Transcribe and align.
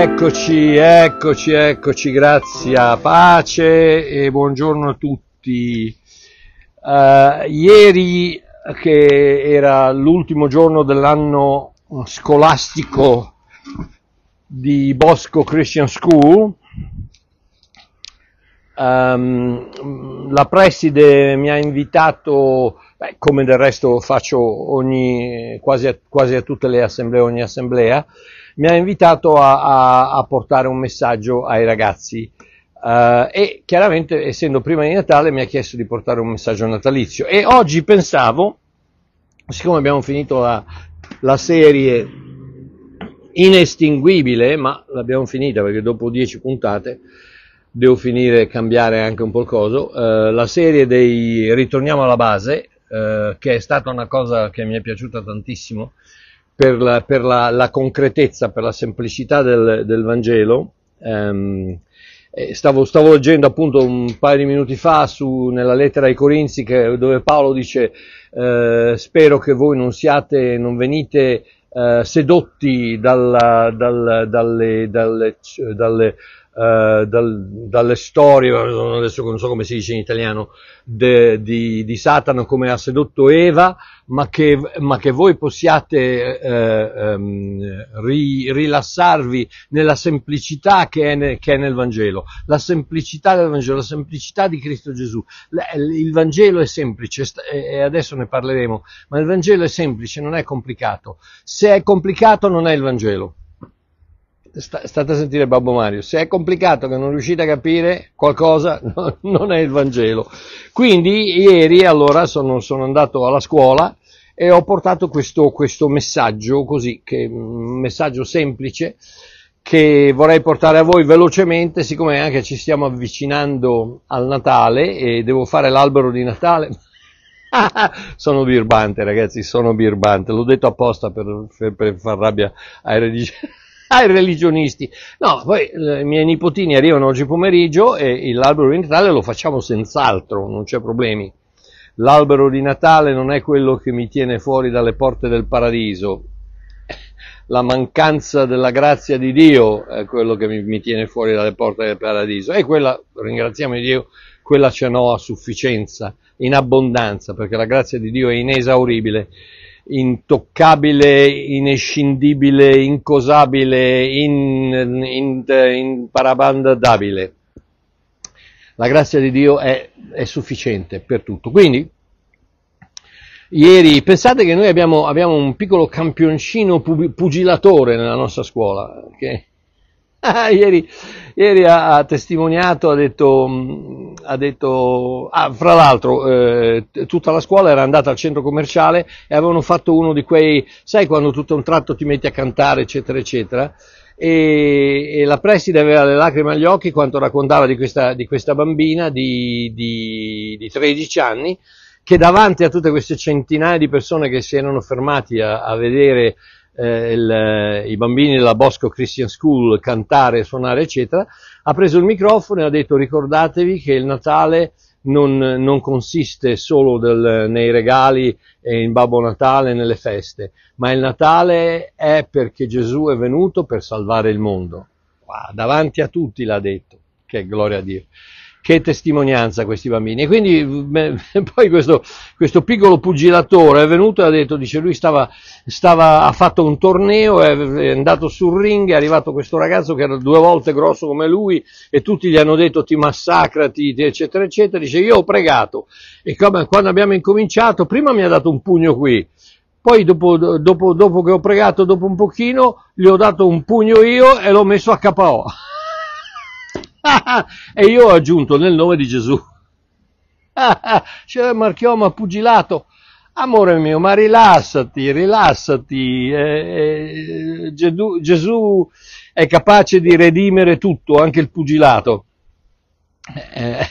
Eccoci, 0.00 0.76
eccoci, 0.76 1.50
eccoci, 1.50 2.12
grazie, 2.12 2.76
pace 3.02 4.08
e 4.08 4.30
buongiorno 4.30 4.90
a 4.90 4.94
tutti. 4.94 5.92
Uh, 6.80 7.50
ieri, 7.50 8.40
che 8.80 9.42
era 9.42 9.90
l'ultimo 9.90 10.46
giorno 10.46 10.84
dell'anno 10.84 11.74
scolastico 12.04 13.34
di 14.46 14.94
Bosco 14.94 15.42
Christian 15.42 15.88
School, 15.88 16.54
um, 18.76 20.32
la 20.32 20.44
preside 20.44 21.34
mi 21.34 21.50
ha 21.50 21.56
invitato, 21.56 22.78
beh, 22.96 23.16
come 23.18 23.44
del 23.44 23.58
resto 23.58 23.98
faccio 23.98 24.38
ogni, 24.72 25.58
quasi, 25.60 25.88
a, 25.88 25.98
quasi 26.08 26.36
a 26.36 26.42
tutte 26.42 26.68
le 26.68 26.84
assemblee, 26.84 27.20
ogni 27.20 27.42
assemblea, 27.42 28.06
mi 28.58 28.66
ha 28.66 28.74
invitato 28.74 29.34
a, 29.34 29.62
a, 29.62 30.16
a 30.18 30.24
portare 30.24 30.68
un 30.68 30.78
messaggio 30.78 31.46
ai 31.46 31.64
ragazzi. 31.64 32.30
Uh, 32.80 33.26
e 33.32 33.62
chiaramente 33.64 34.24
essendo 34.24 34.60
prima 34.60 34.84
di 34.84 34.92
Natale 34.92 35.32
mi 35.32 35.40
ha 35.40 35.46
chiesto 35.46 35.76
di 35.76 35.84
portare 35.84 36.20
un 36.20 36.28
messaggio 36.28 36.66
natalizio. 36.66 37.26
E 37.26 37.44
oggi 37.44 37.82
pensavo, 37.82 38.58
siccome 39.46 39.78
abbiamo 39.78 40.00
finito 40.00 40.40
la, 40.40 40.64
la 41.20 41.36
serie 41.36 42.06
inestinguibile, 43.32 44.56
ma 44.56 44.84
l'abbiamo 44.92 45.26
finita 45.26 45.62
perché 45.62 45.82
dopo 45.82 46.10
dieci 46.10 46.40
puntate 46.40 47.00
devo 47.70 47.94
finire 47.94 48.42
e 48.42 48.46
cambiare 48.48 49.02
anche 49.02 49.22
un 49.22 49.30
po' 49.30 49.40
il 49.40 49.46
coso, 49.46 49.90
uh, 49.92 50.32
la 50.32 50.46
serie 50.46 50.86
dei 50.86 51.54
Ritorniamo 51.54 52.02
alla 52.02 52.16
base, 52.16 52.68
uh, 52.88 53.36
che 53.38 53.54
è 53.54 53.58
stata 53.60 53.90
una 53.90 54.08
cosa 54.08 54.50
che 54.50 54.64
mi 54.64 54.76
è 54.76 54.80
piaciuta 54.80 55.22
tantissimo, 55.22 55.92
per 56.58 56.76
la, 56.82 57.02
per 57.02 57.22
la, 57.22 57.50
la 57.50 57.70
concretezza, 57.70 58.50
per 58.50 58.64
la 58.64 58.72
semplicità 58.72 59.42
del, 59.42 59.84
del 59.86 60.02
Vangelo. 60.02 60.72
Um, 60.98 61.78
stavo, 62.52 62.84
stavo, 62.84 63.12
leggendo 63.12 63.46
appunto 63.46 63.80
un 63.80 64.18
paio 64.18 64.38
di 64.38 64.44
minuti 64.44 64.74
fa 64.74 65.06
su, 65.06 65.50
nella 65.50 65.74
lettera 65.74 66.06
ai 66.06 66.14
Corinzi 66.14 66.64
che, 66.64 66.98
dove 66.98 67.20
Paolo 67.20 67.52
dice 67.52 67.92
eh, 68.32 68.94
spero 68.96 69.38
che 69.38 69.52
voi 69.52 69.76
non 69.76 69.92
siate, 69.92 70.58
non 70.58 70.76
venite 70.76 71.44
eh, 71.68 72.00
sedotti 72.02 72.98
dalla, 72.98 73.72
dal, 73.72 74.26
dalle, 74.28 74.90
dalle, 74.90 75.36
dalle 75.76 76.16
Uh, 76.58 77.04
dal, 77.04 77.46
dalle 77.68 77.94
storie, 77.94 78.50
adesso 78.52 79.22
non 79.22 79.38
so 79.38 79.46
come 79.46 79.62
si 79.62 79.74
dice 79.74 79.92
in 79.92 80.00
italiano, 80.00 80.48
de, 80.82 81.40
di, 81.40 81.84
di, 81.84 81.96
Satana 81.96 82.46
come 82.46 82.68
ha 82.68 82.76
sedotto 82.76 83.28
Eva, 83.28 83.76
ma 84.06 84.28
che, 84.28 84.58
ma 84.80 84.98
che 84.98 85.12
voi 85.12 85.36
possiate 85.36 86.40
eh, 86.40 87.14
um, 87.14 87.60
ri, 88.04 88.52
rilassarvi 88.52 89.48
nella 89.68 89.94
semplicità 89.94 90.88
che 90.88 91.12
è, 91.12 91.14
ne, 91.14 91.38
che 91.38 91.54
è, 91.54 91.56
nel 91.58 91.74
Vangelo, 91.74 92.24
la 92.46 92.58
semplicità 92.58 93.36
del 93.36 93.50
Vangelo, 93.50 93.76
la 93.76 93.82
semplicità 93.82 94.48
di 94.48 94.58
Cristo 94.58 94.92
Gesù. 94.92 95.22
Il 95.76 96.10
Vangelo 96.10 96.58
è 96.58 96.66
semplice 96.66 97.24
e 97.52 97.82
adesso 97.82 98.16
ne 98.16 98.26
parleremo, 98.26 98.82
ma 99.10 99.20
il 99.20 99.26
Vangelo 99.26 99.62
è 99.62 99.68
semplice, 99.68 100.20
non 100.20 100.34
è 100.34 100.42
complicato. 100.42 101.18
Se 101.44 101.72
è 101.72 101.84
complicato 101.84 102.48
non 102.48 102.66
è 102.66 102.72
il 102.72 102.82
Vangelo 102.82 103.34
state 104.52 105.12
a 105.12 105.14
sentire 105.14 105.46
Babbo 105.46 105.72
Mario, 105.72 106.02
se 106.02 106.20
è 106.20 106.26
complicato 106.26 106.88
che 106.88 106.96
non 106.96 107.10
riuscite 107.10 107.42
a 107.42 107.46
capire 107.46 108.10
qualcosa, 108.14 108.80
no, 108.94 109.18
non 109.22 109.52
è 109.52 109.58
il 109.58 109.70
Vangelo. 109.70 110.30
Quindi 110.72 111.38
ieri 111.38 111.84
allora 111.84 112.26
sono, 112.26 112.60
sono 112.60 112.84
andato 112.84 113.26
alla 113.26 113.40
scuola 113.40 113.94
e 114.34 114.50
ho 114.50 114.62
portato 114.62 115.08
questo, 115.08 115.50
questo 115.50 115.88
messaggio 115.88 116.64
così, 116.64 117.00
che, 117.04 117.28
un 117.30 117.80
messaggio 117.80 118.24
semplice 118.24 118.96
che 119.62 120.12
vorrei 120.14 120.40
portare 120.40 120.78
a 120.78 120.82
voi 120.82 121.04
velocemente, 121.04 121.82
siccome 121.82 122.20
anche 122.20 122.42
ci 122.42 122.56
stiamo 122.56 122.86
avvicinando 122.86 124.02
al 124.06 124.26
Natale 124.26 124.96
e 124.96 125.22
devo 125.24 125.44
fare 125.44 125.68
l'albero 125.68 126.10
di 126.10 126.22
Natale. 126.22 126.70
sono 128.16 128.44
birbante 128.44 129.04
ragazzi, 129.04 129.42
sono 129.42 129.74
birbante, 129.74 130.32
l'ho 130.32 130.44
detto 130.44 130.66
apposta 130.66 131.10
per, 131.10 131.46
per, 131.56 131.74
per 131.74 131.98
far 131.98 132.18
rabbia 132.18 132.52
ai 132.82 132.98
religiosi 132.98 133.32
ai 133.88 134.06
religionisti. 134.06 134.90
No, 135.18 135.42
poi 135.44 135.66
eh, 135.66 136.00
i 136.00 136.04
miei 136.04 136.24
nipotini 136.24 136.76
arrivano 136.76 137.06
oggi 137.06 137.26
pomeriggio 137.26 137.96
e 137.96 138.32
l'albero 138.32 138.70
di 138.70 138.80
Natale 138.80 139.10
lo 139.10 139.22
facciamo 139.22 139.60
senz'altro, 139.60 140.48
non 140.48 140.64
c'è 140.64 140.80
problemi. 140.80 141.32
L'albero 141.96 142.48
di 142.48 142.62
Natale 142.62 143.12
non 143.12 143.32
è 143.32 143.40
quello 143.42 143.76
che 143.76 143.90
mi 143.90 144.08
tiene 144.08 144.38
fuori 144.38 144.70
dalle 144.70 144.94
porte 144.94 145.28
del 145.28 145.46
paradiso. 145.46 146.24
La 147.46 147.62
mancanza 147.62 148.44
della 148.44 148.70
grazia 148.70 149.18
di 149.18 149.32
Dio 149.32 149.86
è 149.86 150.04
quello 150.04 150.36
che 150.36 150.46
mi, 150.46 150.62
mi 150.62 150.80
tiene 150.80 151.06
fuori 151.06 151.32
dalle 151.32 151.54
porte 151.54 151.86
del 151.86 151.96
paradiso. 151.96 152.52
E 152.52 152.62
quella, 152.62 153.00
ringraziamo 153.14 153.74
Dio, 153.74 154.08
quella 154.42 154.70
ce 154.70 154.88
n'ho 154.88 155.12
a 155.12 155.18
sufficienza, 155.18 156.14
in 156.36 156.54
abbondanza, 156.54 157.34
perché 157.34 157.56
la 157.56 157.64
grazia 157.64 157.98
di 157.98 158.10
Dio 158.10 158.28
è 158.28 158.34
inesauribile 158.34 159.28
intoccabile, 159.88 161.26
inescindibile, 161.26 162.82
incosabile, 162.82 164.04
in, 164.04 165.02
in, 165.04 165.44
imparabandabile. 165.46 167.32
La 168.74 168.88
grazia 168.88 169.18
di 169.18 169.30
Dio 169.30 169.58
è, 169.58 169.90
è, 170.12 170.24
sufficiente 170.24 171.00
per 171.00 171.22
tutto. 171.22 171.50
Quindi, 171.50 171.88
ieri, 173.50 174.02
pensate 174.02 174.44
che 174.44 174.54
noi 174.54 174.68
abbiamo, 174.68 175.06
abbiamo 175.06 175.34
un 175.34 175.56
piccolo 175.56 175.86
campioncino 175.86 176.80
pugilatore 176.80 177.96
nella 177.96 178.14
nostra 178.14 178.42
scuola, 178.42 179.04
che 179.18 179.46
ieri, 180.52 180.88
ieri 181.38 181.64
ha, 181.64 181.94
ha, 181.94 182.04
testimoniato, 182.04 182.90
ha 182.90 182.96
detto, 182.96 183.46
mm, 183.48 184.14
ha 184.24 184.36
detto 184.36 185.28
ah, 185.28 185.52
fra 185.52 185.74
l'altro, 185.74 186.26
eh, 186.26 186.86
tutta 187.06 187.30
la 187.30 187.38
scuola 187.38 187.70
era 187.70 187.82
andata 187.82 188.10
al 188.10 188.16
centro 188.16 188.42
commerciale 188.42 189.06
e 189.28 189.36
avevano 189.36 189.60
fatto 189.60 189.96
uno 189.96 190.12
di 190.12 190.24
quei, 190.24 190.66
sai 190.82 191.06
quando 191.06 191.30
tutto 191.30 191.54
a 191.54 191.56
un 191.56 191.62
tratto 191.62 191.94
ti 191.94 192.04
metti 192.04 192.26
a 192.26 192.32
cantare, 192.32 192.82
eccetera, 192.82 193.18
eccetera. 193.18 193.72
E, 194.16 195.20
e 195.20 195.24
la 195.24 195.38
preside 195.38 195.78
aveva 195.78 196.04
le 196.04 196.16
lacrime 196.16 196.54
agli 196.54 196.64
occhi 196.64 196.90
quando 196.90 197.20
raccontava 197.20 197.66
di 197.66 197.76
questa, 197.76 198.14
di 198.14 198.26
questa 198.26 198.56
bambina 198.56 199.10
di, 199.10 199.70
di, 199.72 200.56
di 200.58 200.68
13 200.68 201.20
anni 201.20 201.56
che 202.02 202.16
davanti 202.16 202.64
a 202.64 202.68
tutte 202.68 202.90
queste 202.90 203.16
centinaia 203.16 203.78
di 203.78 203.88
persone 203.88 204.28
che 204.28 204.42
si 204.42 204.56
erano 204.56 204.80
fermati 204.80 205.40
a, 205.40 205.62
a 205.62 205.76
vedere 205.76 206.34
eh, 206.78 207.12
il, 207.12 207.90
i 207.90 207.96
bambini 207.96 208.36
della 208.36 208.54
Bosco 208.54 208.88
Christian 208.88 209.28
School 209.28 209.80
cantare, 209.80 210.44
suonare, 210.44 210.82
eccetera, 210.82 211.26
ha 211.64 211.74
preso 211.74 211.98
il 211.98 212.04
microfono 212.04 212.60
e 212.60 212.64
ha 212.64 212.70
detto 212.70 212.96
ricordatevi 212.96 213.80
che 213.80 213.94
il 213.94 214.04
Natale 214.04 214.74
non, 215.02 215.38
non 215.38 215.80
consiste 215.80 216.54
solo 216.56 216.98
del, 216.98 217.46
nei 217.50 217.72
regali 217.72 218.36
e 218.60 218.82
in 218.82 218.92
Babbo 218.92 219.20
Natale, 219.20 219.74
nelle 219.74 219.96
feste, 219.96 220.52
ma 220.76 220.92
il 220.92 221.00
Natale 221.00 221.92
è 221.96 222.26
perché 222.30 222.68
Gesù 222.68 223.08
è 223.08 223.16
venuto 223.16 223.64
per 223.64 223.82
salvare 223.82 224.30
il 224.30 224.38
mondo. 224.38 224.86
Wow, 225.24 225.52
davanti 225.52 226.00
a 226.00 226.08
tutti 226.08 226.44
l'ha 226.44 226.60
detto, 226.60 226.98
che 227.26 227.46
gloria 227.46 227.78
a 227.78 227.82
Dio 227.82 228.04
che 228.60 228.80
testimonianza 228.80 229.64
questi 229.64 229.88
bambini. 229.88 230.22
E 230.22 230.26
quindi 230.26 230.64
beh, 230.64 231.14
poi 231.54 231.68
questo, 231.68 232.02
questo, 232.36 232.62
piccolo 232.62 232.98
pugilatore 232.98 233.82
è 233.82 233.86
venuto 233.86 234.22
e 234.22 234.26
ha 234.26 234.30
detto, 234.30 234.56
dice 234.56 234.78
lui 234.78 234.94
stava, 234.94 235.28
stava, 235.66 236.22
ha 236.22 236.32
fatto 236.32 236.64
un 236.64 236.78
torneo, 236.78 237.40
è 237.40 237.90
andato 237.90 238.28
sul 238.28 238.60
ring, 238.60 238.90
è 238.90 238.94
arrivato 238.94 239.32
questo 239.32 239.58
ragazzo 239.58 239.94
che 239.94 240.02
era 240.02 240.16
due 240.16 240.38
volte 240.38 240.72
grosso 240.72 241.06
come 241.06 241.28
lui 241.28 241.64
e 241.90 242.02
tutti 242.02 242.28
gli 242.28 242.36
hanno 242.36 242.56
detto 242.56 242.84
ti 242.84 242.96
massacrati, 242.96 243.94
eccetera, 243.96 244.44
eccetera. 244.44 244.82
Dice 244.82 244.98
io 244.98 245.16
ho 245.16 245.24
pregato 245.24 245.86
e 246.22 246.36
quando 246.36 246.88
abbiamo 246.88 247.14
incominciato, 247.14 247.86
prima 247.86 248.12
mi 248.12 248.22
ha 248.22 248.28
dato 248.28 248.50
un 248.50 248.60
pugno 248.60 248.96
qui, 248.96 249.26
poi 249.80 250.04
dopo, 250.04 250.36
dopo, 250.36 250.92
dopo 250.92 251.22
che 251.22 251.30
ho 251.30 251.40
pregato, 251.40 251.84
dopo 251.84 252.04
un 252.04 252.14
pochino, 252.14 252.84
gli 252.94 253.06
ho 253.06 253.16
dato 253.16 253.46
un 253.46 253.62
pugno 253.62 254.02
io 254.02 254.38
e 254.38 254.50
l'ho 254.50 254.64
messo 254.64 254.90
a 254.90 254.98
KO. 254.98 255.44
e 257.74 257.86
io 257.86 258.06
ho 258.06 258.10
aggiunto 258.10 258.56
nel 258.56 258.74
nome 258.74 258.96
di 258.96 259.06
Gesù. 259.06 259.38
C'è 261.26 261.52
Marchioma 261.52 262.10
pugilato. 262.10 262.86
Amore 263.34 263.78
mio, 263.78 264.00
ma 264.00 264.14
rilassati, 264.14 265.12
rilassati. 265.12 266.30
Eh, 266.30 267.66
eh, 267.66 267.72
Gesù, 267.72 268.20
Gesù, 268.20 268.88
è 269.32 269.46
capace 269.46 270.00
di 270.00 270.16
redimere 270.16 270.76
tutto, 270.76 271.22
anche 271.22 271.38
il 271.38 271.50
pugilato. 271.50 272.24
Eh, 273.54 273.86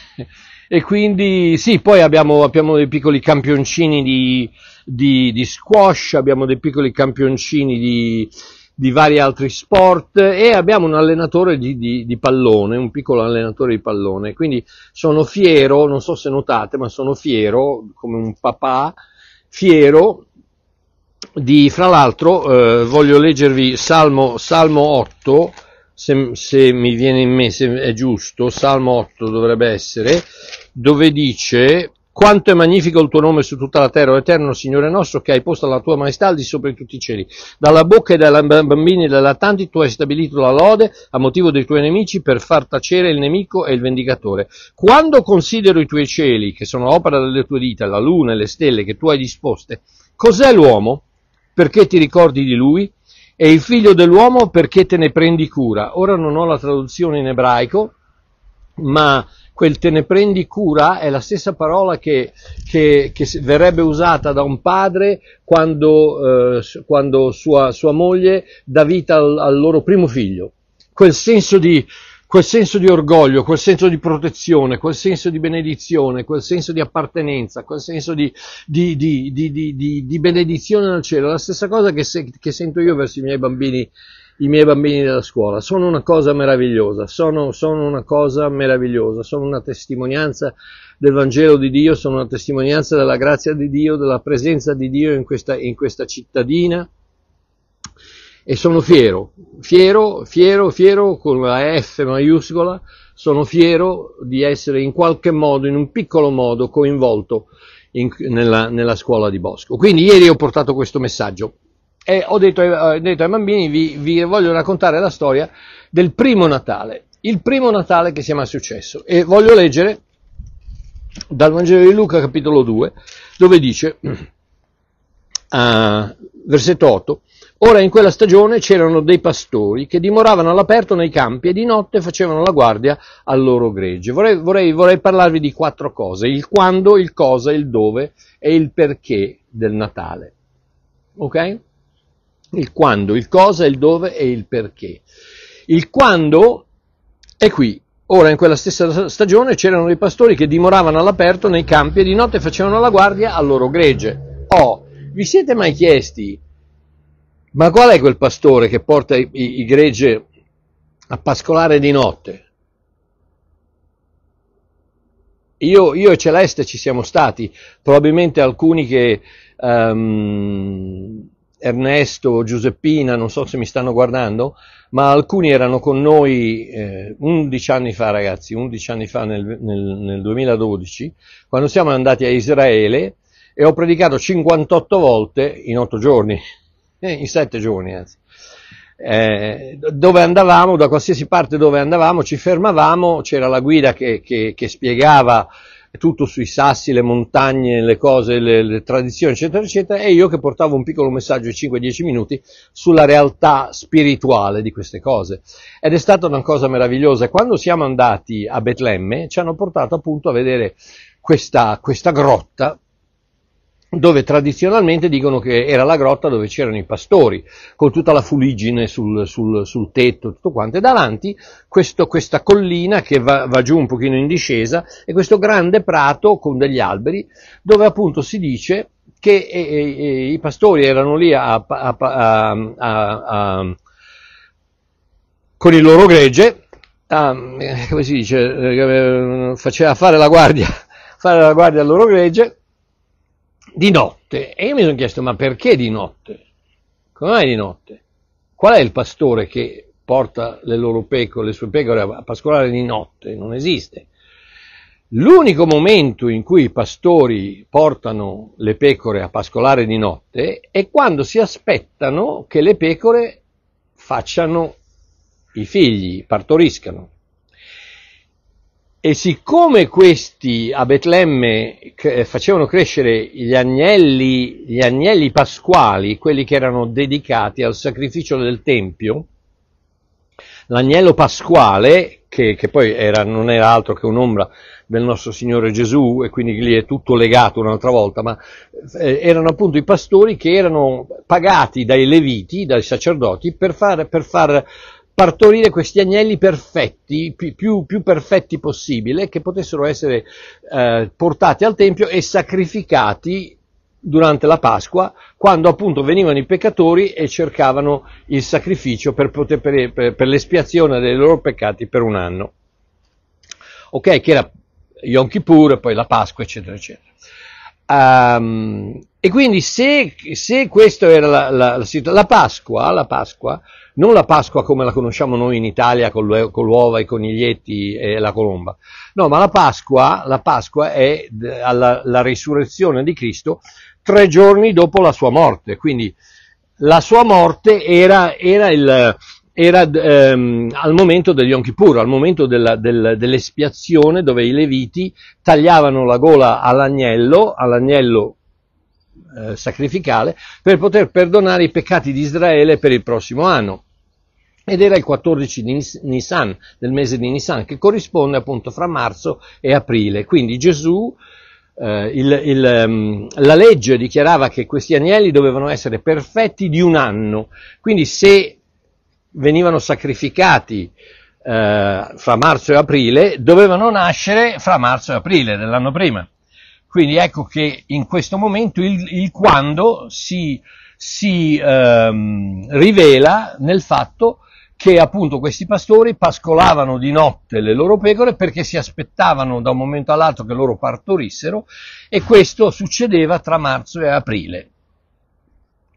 e 0.67 0.81
quindi 0.81 1.55
sì, 1.57 1.79
poi 1.79 2.01
abbiamo, 2.01 2.43
abbiamo 2.43 2.75
dei 2.75 2.89
piccoli 2.89 3.21
campioncini 3.21 4.03
di, 4.03 4.49
di, 4.83 5.31
di, 5.31 5.45
squash, 5.45 6.15
abbiamo 6.15 6.45
dei 6.45 6.59
piccoli 6.59 6.91
campioncini 6.91 7.79
di, 7.79 8.29
di 8.79 8.91
vari 8.91 9.17
altri 9.17 9.49
sport 9.49 10.17
e 10.17 10.51
abbiamo 10.51 10.85
un 10.85 10.93
allenatore 10.93 11.57
di, 11.57 11.79
di, 11.79 12.05
di, 12.05 12.19
pallone, 12.19 12.77
un 12.77 12.91
piccolo 12.91 13.23
allenatore 13.23 13.75
di 13.75 13.81
pallone. 13.81 14.35
Quindi 14.35 14.63
sono 14.91 15.23
fiero, 15.23 15.87
non 15.87 15.99
so 15.99 16.13
se 16.13 16.29
notate, 16.29 16.77
ma 16.77 16.87
sono 16.87 17.15
fiero, 17.15 17.87
come 17.95 18.17
un 18.17 18.35
papà, 18.39 18.93
fiero 19.47 20.25
di, 21.33 21.71
fra 21.71 21.87
l'altro, 21.87 22.51
eh, 22.81 22.85
voglio 22.85 23.17
leggervi 23.17 23.75
Salmo, 23.75 24.37
Salmo 24.37 24.81
8, 24.81 25.53
se, 25.95 26.29
se 26.33 26.71
mi 26.71 26.93
viene 26.93 27.21
in 27.21 27.31
mente, 27.31 27.53
se 27.53 27.81
è 27.81 27.93
giusto, 27.93 28.51
Salmo 28.51 28.91
8 28.91 29.27
dovrebbe 29.27 29.69
essere, 29.69 30.23
dove 30.71 31.11
dice 31.11 31.93
quanto 32.17 32.49
è 32.49 32.55
magnifico 32.55 32.99
il 32.99 33.09
tuo 33.09 33.19
nome 33.19 33.43
su 33.43 33.57
tutta 33.57 33.79
la 33.79 33.89
terra, 33.89 34.11
o 34.11 34.17
eterno 34.17 34.51
Signore 34.51 34.89
nostro, 34.89 35.21
che 35.21 35.33
hai 35.33 35.43
posto 35.43 35.67
la 35.67 35.81
tua 35.81 35.95
maestà 35.95 36.29
al 36.29 36.35
di 36.35 36.41
sopra 36.41 36.67
di 36.67 36.75
tutti 36.75 36.95
i 36.95 36.99
cieli. 36.99 37.27
Dalla 37.59 37.83
bocca 37.83 38.15
e 38.15 38.17
dai 38.17 38.43
bambini 38.43 39.05
e 39.05 39.07
dai 39.07 39.21
lattanti 39.21 39.69
tu 39.69 39.81
hai 39.81 39.91
stabilito 39.91 40.39
la 40.39 40.49
lode 40.49 40.91
a 41.11 41.19
motivo 41.19 41.51
dei 41.51 41.63
tuoi 41.63 41.81
nemici 41.81 42.23
per 42.23 42.41
far 42.41 42.65
tacere 42.65 43.11
il 43.11 43.19
nemico 43.19 43.67
e 43.67 43.75
il 43.75 43.81
vendicatore. 43.81 44.47
Quando 44.73 45.21
considero 45.21 45.79
i 45.79 45.85
tuoi 45.85 46.07
cieli, 46.07 46.53
che 46.53 46.65
sono 46.65 46.91
opera 46.91 47.19
delle 47.19 47.43
tue 47.43 47.59
dita, 47.59 47.85
la 47.85 47.99
luna 47.99 48.31
e 48.31 48.35
le 48.35 48.47
stelle 48.47 48.83
che 48.83 48.97
tu 48.97 49.09
hai 49.09 49.19
disposte, 49.19 49.81
cos'è 50.15 50.51
l'uomo? 50.51 51.03
Perché 51.53 51.85
ti 51.85 51.99
ricordi 51.99 52.43
di 52.43 52.55
lui? 52.55 52.91
E 53.35 53.51
il 53.51 53.61
figlio 53.61 53.93
dell'uomo 53.93 54.49
perché 54.49 54.87
te 54.87 54.97
ne 54.97 55.11
prendi 55.11 55.47
cura? 55.47 55.99
Ora 55.99 56.15
non 56.15 56.35
ho 56.35 56.45
la 56.45 56.57
traduzione 56.57 57.19
in 57.19 57.27
ebraico, 57.27 57.93
ma 58.77 59.23
quel 59.57 59.79
te 59.79 59.89
ne 59.89 60.03
prendi 60.03 60.45
cura 60.45 60.99
è 60.99 61.09
la 61.09 61.19
stessa 61.19 61.53
parola 61.53 61.97
che, 61.97 62.31
che, 62.69 63.09
che 63.11 63.27
verrebbe 63.41 63.81
usata 63.81 64.31
da 64.31 64.43
un 64.43 64.61
padre 64.61 65.19
quando, 65.43 66.59
eh, 66.59 66.61
quando 66.85 67.31
sua, 67.31 67.71
sua, 67.71 67.91
moglie 67.91 68.45
dà 68.63 68.83
vita 68.83 69.15
al, 69.15 69.35
al, 69.39 69.57
loro 69.57 69.81
primo 69.81 70.05
figlio. 70.05 70.51
Quel 70.93 71.11
senso, 71.11 71.57
di, 71.57 71.83
quel 72.27 72.43
senso 72.43 72.77
di 72.77 72.85
orgoglio, 72.85 73.43
quel 73.43 73.57
senso 73.57 73.87
di 73.87 73.97
protezione, 73.97 74.77
quel 74.77 74.93
senso 74.93 75.31
di 75.31 75.39
benedizione, 75.39 76.23
quel 76.23 76.43
senso 76.43 76.71
di 76.71 76.79
appartenenza, 76.79 77.63
quel 77.63 77.79
senso 77.79 78.13
di, 78.13 78.31
di, 78.63 78.95
di 78.95 80.19
benedizione 80.19 80.87
nel 80.87 81.01
cielo, 81.01 81.29
la 81.29 81.39
stessa 81.39 81.67
cosa 81.67 81.91
che, 81.91 82.03
se, 82.03 82.29
che 82.39 82.51
sento 82.51 82.79
io 82.79 82.93
verso 82.93 83.17
i 83.17 83.23
miei 83.23 83.39
bambini 83.39 83.89
i 84.39 84.47
miei 84.47 84.65
bambini 84.65 85.01
della 85.01 85.21
scuola. 85.21 85.61
Sono 85.61 85.87
una 85.87 86.03
cosa 86.03 86.33
meravigliosa, 86.33 87.07
sono, 87.07 87.51
sono, 87.51 87.87
una 87.87 88.03
cosa 88.03 88.49
meravigliosa, 88.49 89.23
sono 89.23 89.45
una 89.45 89.61
testimonianza 89.61 90.53
del 90.97 91.13
Vangelo 91.13 91.57
di 91.57 91.69
Dio, 91.69 91.95
sono 91.95 92.15
una 92.15 92.27
testimonianza 92.27 92.95
della 92.95 93.17
grazia 93.17 93.53
di 93.53 93.69
Dio, 93.69 93.95
della 93.95 94.19
presenza 94.19 94.73
di 94.73 94.89
Dio 94.89 95.13
in 95.13 95.23
questa, 95.23 95.57
in 95.57 95.75
questa 95.75 96.05
cittadina 96.05 96.87
e 98.49 98.55
sono 98.55 98.79
fiero, 98.79 99.33
fiero, 99.59 100.23
fiero, 100.23 100.69
fiero 100.69 101.17
con 101.17 101.41
la 101.41 101.81
F 101.81 102.03
maiuscola, 102.05 102.81
sono 103.13 103.43
fiero 103.43 104.15
di 104.23 104.41
essere 104.41 104.81
in 104.81 104.93
qualche 104.93 105.31
modo, 105.31 105.67
in 105.67 105.75
un 105.75 105.91
piccolo 105.91 106.29
modo, 106.29 106.69
coinvolto 106.69 107.47
in, 107.91 108.09
nella, 108.29 108.69
nella 108.69 108.95
scuola 108.95 109.29
di 109.29 109.39
Bosco. 109.39 109.75
Quindi 109.75 110.03
ieri 110.03 110.29
ho 110.29 110.35
portato 110.35 110.73
questo 110.73 110.97
messaggio 110.97 111.55
e 112.09 112.23
ho 112.25 112.37
detto, 112.37 112.61
ho 112.61 112.97
detto 112.99 113.23
ai 113.23 113.29
bambini 113.29 113.67
vi, 113.67 113.97
vi, 113.97 114.23
voglio 114.23 114.53
raccontare 114.53 114.97
la 115.01 115.09
storia 115.09 115.49
del 115.89 116.13
primo 116.13 116.47
Natale, 116.47 117.07
il 117.21 117.41
primo 117.41 117.69
Natale 117.69 118.13
che 118.13 118.21
sia 118.21 118.33
mai 118.33 118.45
successo 118.45 119.03
e 119.03 119.25
voglio 119.25 119.53
leggere 119.53 119.99
dal 121.27 121.51
Vangelo 121.51 121.83
di 121.83 121.91
Luca 121.91 122.21
capitolo 122.21 122.63
2 122.63 122.93
dove 123.37 123.59
dice 123.59 123.97
uh, 123.99 124.15
versetto 126.45 126.89
8 126.89 127.21
Ora 127.61 127.81
in 127.81 127.89
quella 127.89 128.11
stagione 128.11 128.59
c'erano 128.59 129.01
dei 129.01 129.19
pastori 129.19 129.85
che 129.87 129.99
dimoravano 129.99 130.51
all'aperto 130.51 130.93
nei 130.95 131.09
campi 131.09 131.49
e 131.49 131.53
di 131.53 131.65
notte 131.65 132.01
facevano 132.01 132.43
la 132.43 132.51
guardia 132.51 132.97
al 133.23 133.41
loro 133.41 133.71
gregge. 133.71 134.11
Vorrei, 134.11 134.37
vorrei, 134.37 134.71
vorrei 134.71 134.99
parlarvi 134.99 135.39
di 135.39 135.51
quattro 135.51 135.91
cose, 135.91 136.27
il 136.27 136.47
quando, 136.47 136.97
il 136.97 137.13
cosa, 137.13 137.51
il 137.51 137.67
dove 137.67 138.13
e 138.37 138.53
il 138.53 138.71
perché 138.71 139.39
del 139.49 139.73
Natale. 139.73 140.33
Ok? 141.17 141.59
Il 142.51 142.71
quando, 142.71 143.15
il 143.15 143.27
cosa, 143.27 143.65
il 143.65 143.77
dove 143.77 144.15
e 144.15 144.29
il 144.29 144.45
perché. 144.45 145.01
Il 145.65 145.89
quando 145.89 146.65
è 147.37 147.49
qui. 147.49 147.81
Ora, 148.09 148.29
in 148.29 148.37
quella 148.37 148.55
stessa 148.55 149.09
stagione 149.09 149.55
c'erano 149.55 149.87
dei 149.87 149.97
pastori 149.97 150.35
che 150.35 150.47
dimoravano 150.47 150.97
all'aperto 150.97 151.49
nei 151.49 151.65
campi 151.65 151.99
e 151.99 152.03
di 152.03 152.15
notte 152.15 152.39
facevano 152.39 152.79
la 152.79 152.89
guardia 152.89 153.35
al 153.35 153.45
loro 153.45 153.69
gregge. 153.69 154.45
Oh, 154.47 154.85
vi 155.11 155.25
siete 155.25 155.53
mai 155.53 155.73
chiesti, 155.73 156.39
ma 157.51 157.69
qual 157.69 157.89
è 157.89 157.99
quel 157.99 158.17
pastore 158.17 158.69
che 158.69 158.79
porta 158.79 159.17
i, 159.17 159.27
i, 159.31 159.59
i 159.59 159.65
gregge 159.65 160.25
a 161.09 161.17
pascolare 161.17 161.79
di 161.79 161.91
notte? 161.91 162.45
Io, 165.57 165.95
io, 165.95 166.11
e 166.11 166.17
Celeste 166.17 166.63
ci 166.65 166.77
siamo 166.77 167.01
stati, 167.01 167.51
probabilmente 167.81 168.41
alcuni 168.41 168.85
che 168.85 169.21
um, 169.57 171.27
Ernesto, 171.59 172.43
Giuseppina, 172.43 173.15
non 173.15 173.29
so 173.29 173.45
se 173.45 173.57
mi 173.57 173.65
stanno 173.65 173.93
guardando, 173.93 174.55
ma 174.91 175.11
alcuni 175.11 175.49
erano 175.49 175.79
con 175.79 176.01
noi 176.01 176.67
eh, 176.67 177.15
11 177.17 177.71
anni 177.71 177.93
fa, 177.93 178.11
ragazzi, 178.11 178.53
11 178.53 178.91
anni 178.91 179.07
fa 179.07 179.25
nel, 179.25 179.57
nel, 179.61 179.79
nel 179.79 180.21
2012, 180.21 181.13
quando 181.49 181.67
siamo 181.67 181.89
andati 181.89 182.25
a 182.25 182.29
Israele 182.29 183.15
e 183.53 183.65
ho 183.65 183.73
predicato 183.73 184.19
58 184.19 184.99
volte 184.99 185.47
in 185.65 185.79
8 185.79 185.97
giorni, 185.97 186.39
eh, 186.99 187.11
in 187.11 187.27
7 187.27 187.59
giorni 187.59 187.95
anzi. 187.95 188.17
Eh, 188.99 189.77
dove 189.91 190.21
andavamo, 190.21 190.75
da 190.75 190.87
qualsiasi 190.87 191.27
parte 191.27 191.57
dove 191.57 191.79
andavamo, 191.79 192.23
ci 192.23 192.37
fermavamo, 192.37 193.21
c'era 193.21 193.47
la 193.47 193.59
guida 193.59 193.93
che, 193.93 194.21
che, 194.21 194.53
che 194.55 194.67
spiegava 194.67 195.47
tutto 195.97 196.25
sui 196.25 196.45
sassi, 196.45 196.91
le 196.91 197.01
montagne, 197.01 197.81
le 197.81 197.97
cose, 197.97 198.39
le, 198.39 198.63
le, 198.63 198.83
tradizioni, 198.83 199.33
eccetera, 199.33 199.63
eccetera, 199.63 199.99
e 200.01 200.11
io 200.13 200.27
che 200.27 200.39
portavo 200.39 200.75
un 200.75 200.83
piccolo 200.83 201.09
messaggio 201.09 201.49
di 201.49 201.53
5-10 201.53 202.03
minuti 202.03 202.41
sulla 202.71 203.05
realtà 203.05 203.71
spirituale 203.71 204.61
di 204.61 204.71
queste 204.71 204.99
cose. 204.99 205.41
Ed 205.79 205.93
è 205.93 205.97
stata 205.97 206.27
una 206.27 206.41
cosa 206.41 206.67
meravigliosa. 206.67 207.29
Quando 207.29 207.55
siamo 207.55 207.83
andati 207.83 208.47
a 208.47 208.61
Betlemme, 208.61 209.27
ci 209.27 209.39
hanno 209.39 209.55
portato 209.55 209.95
appunto 209.95 210.29
a 210.29 210.33
vedere 210.33 210.75
questa, 211.19 211.79
questa 211.81 212.11
grotta 212.11 212.79
dove 213.89 214.23
tradizionalmente 214.23 215.07
dicono 215.07 215.39
che 215.39 215.65
era 215.65 215.83
la 215.83 215.95
grotta 215.95 216.27
dove 216.27 216.47
c'erano 216.47 216.77
i 216.77 216.83
pastori, 216.83 217.43
con 217.75 217.91
tutta 217.91 218.11
la 218.11 218.21
fuliggine 218.21 218.87
sul, 218.87 219.25
sul, 219.25 219.65
sul 219.65 219.91
tetto, 219.91 220.33
tutto 220.33 220.51
quanto, 220.51 220.77
e 220.77 220.81
davanti 220.81 221.35
questo, 221.67 222.07
questa 222.07 222.43
collina 222.43 223.01
che 223.01 223.19
va, 223.19 223.45
va, 223.47 223.61
giù 223.61 223.77
un 223.77 223.87
pochino 223.87 224.15
in 224.15 224.27
discesa 224.27 224.83
e 225.05 225.13
questo 225.13 225.37
grande 225.37 225.83
prato 225.83 226.37
con 226.37 226.57
degli 226.57 226.79
alberi, 226.79 227.25
dove 227.61 227.85
appunto 227.85 228.21
si 228.21 228.39
dice 228.39 228.89
che 229.19 229.47
e, 229.49 229.61
e, 229.61 230.31
i 230.31 230.39
pastori 230.39 230.85
erano 230.85 231.15
lì 231.15 231.33
a, 231.33 231.53
a, 231.67 231.95
a, 231.97 233.75
con 235.55 235.73
il 235.73 235.81
loro 235.81 236.05
gregge, 236.05 236.67
come 237.07 238.03
si 238.03 238.13
dice, 238.13 238.37
eh, 238.37 239.53
faceva 239.55 239.95
fare 239.95 240.17
la 240.17 240.27
guardia, 240.27 240.67
fare 241.17 241.39
la 241.39 241.53
guardia 241.53 241.81
al 241.81 241.87
loro 241.87 242.05
gregge, 242.05 242.56
di 243.77 243.91
notte. 243.91 244.55
E 244.55 244.65
io 244.65 244.73
mi 244.73 244.81
sono 244.81 244.95
chiesto, 244.95 245.21
ma 245.21 245.35
perché 245.35 245.75
di 245.75 245.91
notte? 245.91 246.45
Come 247.13 247.31
mai 247.31 247.45
di 247.45 247.55
notte? 247.55 248.01
Qual 248.55 248.73
è 248.73 248.79
il 248.79 248.91
pastore 248.91 249.45
che 249.45 249.91
porta 250.03 250.59
le 250.63 250.77
loro 250.77 251.03
pecore, 251.03 251.45
le 251.45 251.53
sue 251.53 251.69
pecore 251.69 252.01
a 252.01 252.23
pascolare 252.23 252.71
di 252.71 252.81
notte? 252.81 253.35
Non 253.35 253.53
esiste. 253.53 254.07
L'unico 255.09 255.67
momento 255.67 256.27
in 256.27 256.41
cui 256.41 256.63
i 256.63 256.69
pastori 256.71 257.67
portano 257.69 258.53
le 258.57 258.75
pecore 258.75 259.21
a 259.21 259.29
pascolare 259.29 259.85
di 259.85 259.97
notte 259.97 260.61
è 260.71 260.89
quando 260.89 261.23
si 261.23 261.37
aspettano 261.37 262.45
che 262.47 262.61
le 262.61 262.75
pecore 262.75 263.43
facciano 263.93 264.73
i 265.53 265.65
figli, 265.65 266.25
partoriscano. 266.25 267.09
E 268.99 269.13
siccome 269.13 269.87
questi 269.87 270.71
a 270.73 270.83
Betlemme 270.85 271.93
facevano 272.25 272.65
crescere 272.65 273.23
gli 273.25 273.53
agnelli, 273.53 274.63
gli 274.65 274.79
agnelli 274.79 275.31
pasquali, 275.31 276.17
quelli 276.17 276.43
che 276.43 276.55
erano 276.55 276.87
dedicati 276.87 277.61
al 277.61 277.75
sacrificio 277.75 278.37
del 278.37 278.63
Tempio, 278.63 279.25
l'agnello 280.67 281.13
pasquale, 281.13 282.21
che, 282.27 282.55
che 282.55 282.69
poi 282.69 282.91
era, 282.91 283.23
non 283.23 283.51
era 283.51 283.69
altro 283.69 283.93
che 283.93 284.07
un'ombra 284.07 284.49
del 284.85 285.03
nostro 285.03 285.31
Signore 285.31 285.71
Gesù, 285.71 286.23
e 286.23 286.29
quindi 286.29 286.59
lì 286.59 286.73
è 286.75 286.85
tutto 286.85 287.13
legato 287.13 287.59
un'altra 287.59 287.91
volta, 287.91 288.23
ma 288.23 288.37
eh, 288.99 289.19
erano 289.21 289.49
appunto 289.49 289.77
i 289.77 289.83
pastori 289.83 290.37
che 290.37 290.53
erano 290.53 291.07
pagati 291.25 291.85
dai 291.85 292.05
leviti, 292.05 292.65
dai 292.65 292.81
sacerdoti, 292.81 293.53
per 293.53 293.73
far, 293.73 294.07
per 294.07 294.23
far 294.23 294.65
partorire 295.17 295.71
questi 295.71 295.99
agnelli 295.99 296.37
perfetti, 296.37 297.33
più, 297.33 297.87
più 297.87 298.03
perfetti 298.03 298.59
possibile, 298.59 299.29
che 299.29 299.41
potessero 299.41 299.83
essere 299.87 300.25
eh, 300.71 301.09
portati 301.15 301.65
al 301.65 301.73
Tempio 301.73 302.07
e 302.07 302.21
sacrificati 302.21 303.57
durante 303.99 304.45
la 304.45 304.59
Pasqua, 304.59 305.11
quando 305.35 305.69
appunto 305.69 306.03
venivano 306.03 306.37
i 306.37 306.45
peccatori 306.45 307.13
e 307.13 307.27
cercavano 307.27 308.07
il 308.27 308.43
sacrificio 308.43 309.13
per, 309.13 309.31
poter, 309.31 309.59
per, 309.59 309.91
per, 309.91 310.13
per 310.13 310.27
l'espiazione 310.27 310.99
dei 310.99 311.15
loro 311.15 311.41
peccati 311.41 311.87
per 311.87 312.03
un 312.03 312.15
anno. 312.15 312.51
Ok, 313.89 314.19
che 314.19 314.31
era 314.31 314.51
Yom 315.01 315.27
Kippur, 315.29 315.79
poi 315.79 315.95
la 315.95 316.05
Pasqua, 316.05 316.43
eccetera, 316.43 316.75
eccetera. 316.75 317.09
Um, 317.89 318.99
e 319.19 319.29
quindi 319.29 319.61
se, 319.61 320.15
se 320.33 320.67
questa 320.67 321.09
era 321.09 321.27
la, 321.27 321.49
la, 321.49 321.77
la, 321.77 322.11
la, 322.11 322.25
Pasqua, 322.25 322.91
la 322.91 323.05
Pasqua, 323.05 323.59
non 323.95 324.13
la 324.13 324.23
Pasqua 324.23 324.63
come 324.63 324.85
la 324.85 324.91
conosciamo 324.91 325.35
noi 325.35 325.57
in 325.57 325.65
Italia 325.65 326.11
con, 326.11 326.25
l'uova, 326.25 326.99
i 326.99 327.05
coniglietti 327.05 327.95
e 327.95 328.19
la 328.19 328.31
colomba, 328.31 328.77
no, 329.13 329.27
ma 329.27 329.39
la 329.39 329.49
Pasqua, 329.49 330.23
la 330.25 330.39
Pasqua 330.39 330.91
è 330.91 331.27
alla, 331.63 332.01
la 332.03 332.21
risurrezione 332.21 333.03
di 333.03 333.13
Cristo 333.13 333.61
tre 334.03 334.27
giorni 334.27 334.71
dopo 334.71 335.01
la 335.01 335.11
sua 335.11 335.29
morte, 335.29 335.77
quindi 335.77 336.13
la 336.81 337.01
sua 337.01 337.23
morte 337.23 337.83
era, 337.83 338.35
era, 338.37 338.69
il, 338.69 339.17
era 339.59 339.89
ehm, 339.89 340.69
al 340.71 340.93
momento 340.93 341.33
degli 341.33 341.49
Yom 341.49 341.63
Kippur, 341.63 341.97
al 341.97 342.05
momento 342.05 342.45
della, 342.45 342.75
del, 342.75 343.15
dell'espiazione 343.17 344.21
dove 344.21 344.45
i 344.45 344.51
Leviti 344.51 345.11
tagliavano 345.41 346.05
la 346.05 346.17
gola 346.17 346.61
all'agnello, 346.61 347.55
all'agnello 347.57 348.35
eh, 349.35 349.55
sacrificale 349.55 350.37
per 350.61 350.77
poter 350.77 351.09
perdonare 351.09 351.63
i 351.63 351.71
peccati 351.71 352.13
di 352.13 352.19
Israele 352.19 352.77
per 352.77 352.91
il 352.91 353.01
prossimo 353.01 353.45
anno. 353.45 353.85
Ed 354.63 354.79
era 354.79 354.95
il 354.95 355.03
14 355.03 355.63
di 355.63 355.83
Nisan, 356.03 356.55
del 356.77 356.91
mese 356.91 357.17
di 357.17 357.27
Nisan, 357.27 357.65
che 357.65 357.79
corrisponde 357.79 358.37
appunto 358.37 358.69
fra 358.69 358.85
marzo 358.85 359.41
e 359.59 359.73
aprile. 359.73 360.25
Quindi 360.25 360.59
Gesù, 360.59 361.11
eh, 361.79 362.11
il, 362.13 362.41
il, 362.43 362.83
um, 362.85 363.27
la 363.37 363.55
legge 363.55 363.97
dichiarava 363.97 364.49
che 364.49 364.67
questi 364.67 364.93
agnelli 364.93 365.31
dovevano 365.31 365.67
essere 365.67 365.97
perfetti 365.97 366.69
di 366.69 366.79
un 366.79 366.95
anno. 366.95 367.47
Quindi 367.81 368.05
se 368.05 368.57
venivano 369.37 369.79
sacrificati 369.79 370.91
eh, 371.43 372.07
fra 372.15 372.35
marzo 372.35 372.73
e 372.73 372.75
aprile, 372.75 373.37
dovevano 373.39 373.89
nascere 373.89 374.59
fra 374.59 374.77
marzo 374.77 375.13
e 375.13 375.15
aprile 375.15 375.57
dell'anno 375.57 375.91
prima. 375.91 376.27
Quindi 376.87 377.15
ecco 377.17 377.43
che 377.43 377.83
in 377.87 378.07
questo 378.07 378.37
momento 378.37 378.81
il, 378.81 379.07
il 379.11 379.31
quando 379.31 380.05
si, 380.09 380.61
si 380.95 381.57
ehm, 381.57 382.67
rivela 382.77 383.55
nel 383.59 383.81
fatto 383.81 384.39
che 384.75 384.99
appunto 384.99 385.39
questi 385.39 385.65
pastori 385.65 386.15
pascolavano 386.15 386.99
di 386.99 387.11
notte 387.11 387.61
le 387.61 387.73
loro 387.73 387.97
pecore 387.97 388.35
perché 388.35 388.63
si 388.63 388.77
aspettavano 388.77 389.59
da 389.59 389.71
un 389.71 389.77
momento 389.77 390.11
all'altro 390.11 390.45
che 390.45 390.53
loro 390.53 390.77
partorissero 390.77 391.65
e 392.09 392.21
questo 392.21 392.69
succedeva 392.69 393.39
tra 393.39 393.57
marzo 393.57 394.01
e 394.01 394.07
aprile. 394.07 394.69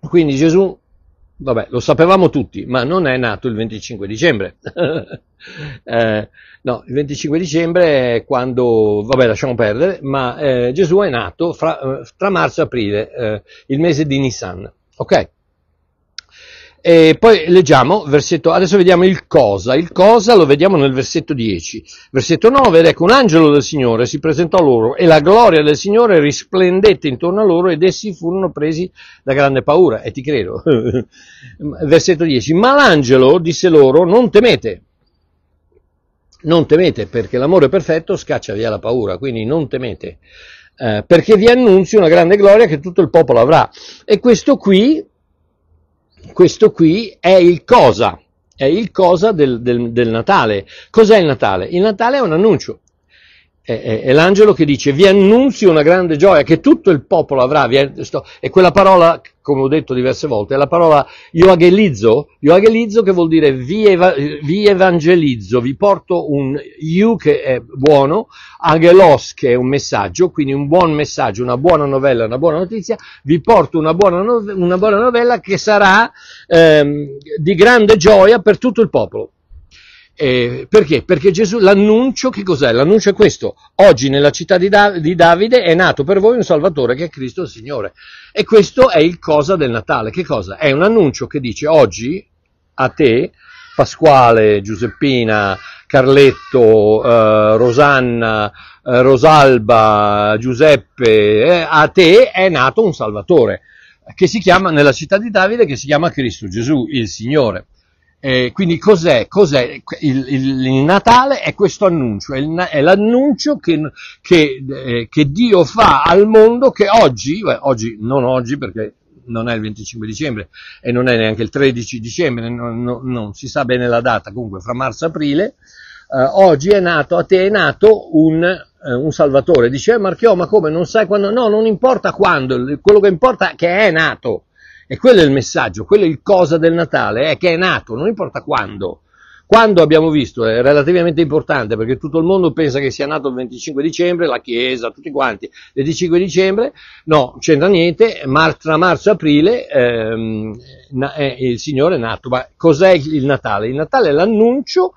Quindi 0.00 0.34
Gesù 0.36 0.79
vabbè, 1.40 1.68
lo 1.70 1.80
sapevamo 1.80 2.30
tutti, 2.30 2.64
ma 2.66 2.84
non 2.84 3.06
è 3.06 3.16
nato 3.16 3.48
il 3.48 3.54
25 3.54 4.06
dicembre. 4.06 4.56
eh, 5.84 6.28
no, 6.62 6.84
il 6.86 6.94
25 6.94 7.38
dicembre 7.38 8.16
è 8.16 8.24
quando, 8.24 9.02
vabbè, 9.06 9.26
lasciamo 9.26 9.54
perdere, 9.54 9.98
ma 10.02 10.36
eh, 10.38 10.72
Gesù 10.72 10.98
è 10.98 11.08
nato 11.08 11.52
fra, 11.52 11.80
eh, 11.80 12.08
tra 12.16 12.30
marzo 12.30 12.60
e 12.60 12.64
aprile, 12.64 13.12
eh, 13.12 13.42
il 13.66 13.80
mese 13.80 14.06
di 14.06 14.18
Nissan. 14.18 14.70
Ok? 14.96 15.28
E 16.82 17.16
poi 17.18 17.44
leggiamo, 17.48 18.04
versetto, 18.04 18.52
adesso 18.52 18.78
vediamo 18.78 19.04
il 19.04 19.26
cosa, 19.26 19.74
il 19.74 19.92
cosa 19.92 20.34
lo 20.34 20.46
vediamo 20.46 20.78
nel 20.78 20.94
versetto 20.94 21.34
10. 21.34 21.84
Versetto 22.10 22.48
9, 22.48 22.78
ed 22.78 22.86
ecco 22.86 23.04
un 23.04 23.10
angelo 23.10 23.50
del 23.50 23.62
Signore 23.62 24.06
si 24.06 24.18
presentò 24.18 24.62
loro 24.62 24.96
e 24.96 25.04
la 25.04 25.20
gloria 25.20 25.62
del 25.62 25.76
Signore 25.76 26.20
risplendette 26.20 27.06
intorno 27.06 27.42
a 27.42 27.44
loro 27.44 27.68
ed 27.68 27.82
essi 27.82 28.14
furono 28.14 28.50
presi 28.50 28.90
da 29.22 29.34
grande 29.34 29.62
paura, 29.62 30.00
e 30.00 30.10
ti 30.10 30.22
credo. 30.22 30.62
versetto 31.84 32.24
10, 32.24 32.54
ma 32.54 32.74
l'angelo 32.74 33.38
disse 33.38 33.68
loro, 33.68 34.06
non 34.06 34.30
temete, 34.30 34.82
non 36.42 36.66
temete 36.66 37.06
perché 37.08 37.36
l'amore 37.36 37.68
perfetto 37.68 38.16
scaccia 38.16 38.54
via 38.54 38.70
la 38.70 38.78
paura, 38.78 39.18
quindi 39.18 39.44
non 39.44 39.68
temete. 39.68 40.18
Eh, 40.78 41.04
perché 41.06 41.36
vi 41.36 41.46
annunzio 41.46 41.98
una 41.98 42.08
grande 42.08 42.36
gloria 42.36 42.64
che 42.64 42.80
tutto 42.80 43.02
il 43.02 43.10
popolo 43.10 43.40
avrà. 43.40 43.68
E 44.06 44.18
questo 44.18 44.56
qui 44.56 45.04
questo 46.32 46.70
qui 46.70 47.16
è 47.18 47.34
il 47.34 47.64
cosa, 47.64 48.20
è 48.54 48.64
il 48.64 48.90
cosa 48.90 49.32
del, 49.32 49.60
del, 49.60 49.92
del 49.92 50.08
Natale. 50.08 50.66
Cos'è 50.90 51.18
il 51.18 51.26
Natale? 51.26 51.66
Il 51.66 51.80
Natale 51.80 52.18
è 52.18 52.20
un 52.20 52.32
annuncio. 52.32 52.80
È, 53.62 53.72
è, 53.72 54.00
è, 54.02 54.12
l'angelo 54.12 54.54
che 54.54 54.64
dice 54.64 54.92
vi 54.92 55.06
annunzio 55.06 55.70
una 55.70 55.82
grande 55.82 56.16
gioia 56.16 56.42
che 56.42 56.60
tutto 56.60 56.90
il 56.90 57.04
popolo 57.04 57.42
avrà, 57.42 57.68
e 57.68 58.50
quella 58.50 58.70
parola 58.70 59.20
come 59.42 59.62
ho 59.62 59.68
detto 59.68 59.94
diverse 59.94 60.26
volte, 60.26 60.54
è 60.54 60.56
la 60.56 60.66
parola 60.66 61.06
ioaghelizzo, 61.32 62.28
ioaghelizzo 62.40 63.02
che 63.02 63.10
vuol 63.10 63.28
dire 63.28 63.52
vi, 63.52 63.86
eva, 63.86 64.12
vi, 64.12 64.66
evangelizzo, 64.66 65.60
vi 65.60 65.74
porto 65.74 66.30
un 66.32 66.58
iu 66.78 67.16
che 67.16 67.42
è 67.42 67.60
buono, 67.60 68.28
agelos 68.58 69.34
che 69.34 69.50
è 69.50 69.54
un 69.54 69.66
messaggio, 69.66 70.30
quindi 70.30 70.52
un 70.52 70.68
buon 70.68 70.92
messaggio, 70.92 71.42
una 71.42 71.56
buona 71.56 71.84
novella, 71.84 72.26
una 72.26 72.38
buona 72.38 72.58
notizia, 72.58 72.96
vi 73.24 73.40
porto 73.40 73.78
una 73.78 73.94
buona, 73.94 74.20
una 74.20 74.78
buona 74.78 74.98
novella 74.98 75.40
che 75.40 75.56
sarà 75.56 76.10
ehm, 76.46 77.16
di 77.38 77.54
grande 77.54 77.96
gioia 77.96 78.40
per 78.40 78.58
tutto 78.58 78.82
il 78.82 78.90
popolo. 78.90 79.32
Eh, 80.22 80.66
perché? 80.68 81.02
Perché 81.02 81.30
Gesù, 81.30 81.58
l'annuncio, 81.60 82.28
che 82.28 82.42
cos'è? 82.42 82.72
L'annuncio 82.72 83.08
è 83.08 83.14
questo. 83.14 83.56
Oggi 83.76 84.10
nella 84.10 84.28
città 84.28 84.58
di, 84.58 84.68
da- 84.68 84.98
di, 84.98 85.14
Davide 85.14 85.62
è 85.62 85.74
nato 85.74 86.04
per 86.04 86.20
voi 86.20 86.36
un 86.36 86.42
Salvatore 86.42 86.94
che 86.94 87.04
è 87.04 87.08
Cristo 87.08 87.40
il 87.40 87.48
Signore. 87.48 87.94
E 88.30 88.44
questo 88.44 88.90
è 88.90 88.98
il 88.98 89.18
cosa 89.18 89.56
del 89.56 89.70
Natale. 89.70 90.10
Che 90.10 90.22
cosa? 90.22 90.58
È 90.58 90.70
un 90.72 90.82
annuncio 90.82 91.26
che 91.26 91.40
dice 91.40 91.68
oggi 91.68 92.22
a 92.74 92.88
te, 92.90 93.32
Pasquale, 93.74 94.60
Giuseppina, 94.60 95.56
Carletto, 95.86 97.02
eh, 97.02 97.56
Rosanna, 97.56 98.52
eh, 98.84 99.00
Rosalba, 99.00 100.36
Giuseppe, 100.38 101.44
eh, 101.44 101.66
a 101.66 101.88
te 101.88 102.30
è 102.30 102.50
nato 102.50 102.84
un 102.84 102.92
Salvatore 102.92 103.62
che 104.14 104.26
si 104.26 104.38
chiama 104.38 104.70
nella 104.70 104.92
città 104.92 105.16
di 105.16 105.30
Davide 105.30 105.64
che 105.64 105.76
si 105.76 105.86
chiama 105.86 106.10
Cristo 106.10 106.46
Gesù, 106.46 106.84
il 106.90 107.08
Signore. 107.08 107.68
Eh, 108.22 108.50
quindi 108.52 108.76
cos'è? 108.76 109.26
cos'è? 109.28 109.80
Il, 110.00 110.26
il, 110.28 110.66
il, 110.66 110.84
Natale 110.84 111.40
è 111.40 111.54
questo 111.54 111.86
annuncio, 111.86 112.34
è, 112.34 112.38
il, 112.38 112.54
è 112.70 112.82
l'annuncio 112.82 113.56
che, 113.56 113.80
che, 114.20 114.62
eh, 114.68 115.08
che, 115.08 115.30
Dio 115.30 115.64
fa 115.64 116.02
al 116.02 116.26
mondo 116.26 116.70
che 116.70 116.86
oggi, 116.90 117.40
beh, 117.40 117.60
oggi, 117.62 117.96
non 117.98 118.24
oggi 118.24 118.58
perché 118.58 118.94
non 119.26 119.48
è 119.48 119.54
il 119.54 119.60
25 119.62 120.06
dicembre 120.06 120.48
e 120.82 120.92
non 120.92 121.08
è 121.08 121.16
neanche 121.16 121.42
il 121.42 121.48
13 121.48 121.98
dicembre, 121.98 122.50
non, 122.50 122.82
non, 122.82 123.10
non 123.10 123.32
si 123.32 123.48
sa 123.48 123.64
bene 123.64 123.88
la 123.88 124.02
data, 124.02 124.32
comunque 124.32 124.60
fra 124.60 124.74
marzo 124.74 125.06
e 125.06 125.08
aprile, 125.08 125.54
eh, 126.12 126.22
oggi 126.22 126.68
è 126.68 126.80
nato, 126.80 127.16
a 127.16 127.24
te 127.24 127.46
è 127.46 127.48
nato 127.48 128.16
un, 128.18 128.42
eh, 128.44 128.92
un 128.92 129.12
Salvatore. 129.12 129.70
Dice, 129.70 129.94
eh, 129.94 129.98
Marchiò, 129.98 130.34
ma 130.34 130.46
come, 130.46 130.68
non 130.68 130.84
sai 130.84 131.06
quando? 131.06 131.30
No, 131.30 131.48
non 131.48 131.64
importa 131.66 132.12
quando, 132.12 132.78
quello 132.82 133.00
che 133.00 133.08
importa 133.08 133.52
è 133.52 133.54
che 133.54 133.68
è 133.68 133.90
nato. 133.90 134.44
E 134.92 134.98
quello 134.98 135.20
è 135.20 135.24
il 135.24 135.30
messaggio, 135.30 135.84
quello 135.84 136.02
è 136.02 136.08
il 136.08 136.18
cosa 136.20 136.58
del 136.58 136.72
Natale, 136.72 137.30
è 137.30 137.36
che 137.36 137.52
è 137.52 137.56
nato, 137.56 137.94
non 137.94 138.08
importa 138.08 138.42
quando. 138.42 139.02
Quando 139.46 139.82
abbiamo 139.82 140.10
visto 140.10 140.44
è 140.44 140.62
relativamente 140.62 141.20
importante 141.20 141.76
perché 141.76 141.96
tutto 141.96 142.18
il 142.18 142.24
mondo 142.24 142.52
pensa 142.52 142.80
che 142.80 142.90
sia 142.90 143.06
nato 143.06 143.28
il 143.28 143.34
25 143.34 143.84
dicembre, 143.84 144.26
la 144.26 144.40
Chiesa, 144.40 144.90
tutti 144.90 145.12
quanti, 145.12 145.44
il 145.44 145.52
25 145.74 146.18
dicembre, 146.18 146.72
no, 147.04 147.36
c'entra 147.38 147.68
niente, 147.68 148.22
mar- 148.26 148.56
tra 148.56 148.76
marzo 148.76 149.10
e 149.10 149.12
aprile 149.12 149.68
ehm, 149.68 150.58
na- 150.90 151.14
eh, 151.14 151.36
il 151.38 151.60
Signore 151.60 151.94
è 151.94 151.98
nato. 151.98 152.28
Ma 152.28 152.44
cos'è 152.56 152.90
il 152.90 153.24
Natale? 153.26 153.68
Il 153.68 153.76
Natale 153.76 154.08
è 154.08 154.12
l'annuncio 154.12 154.94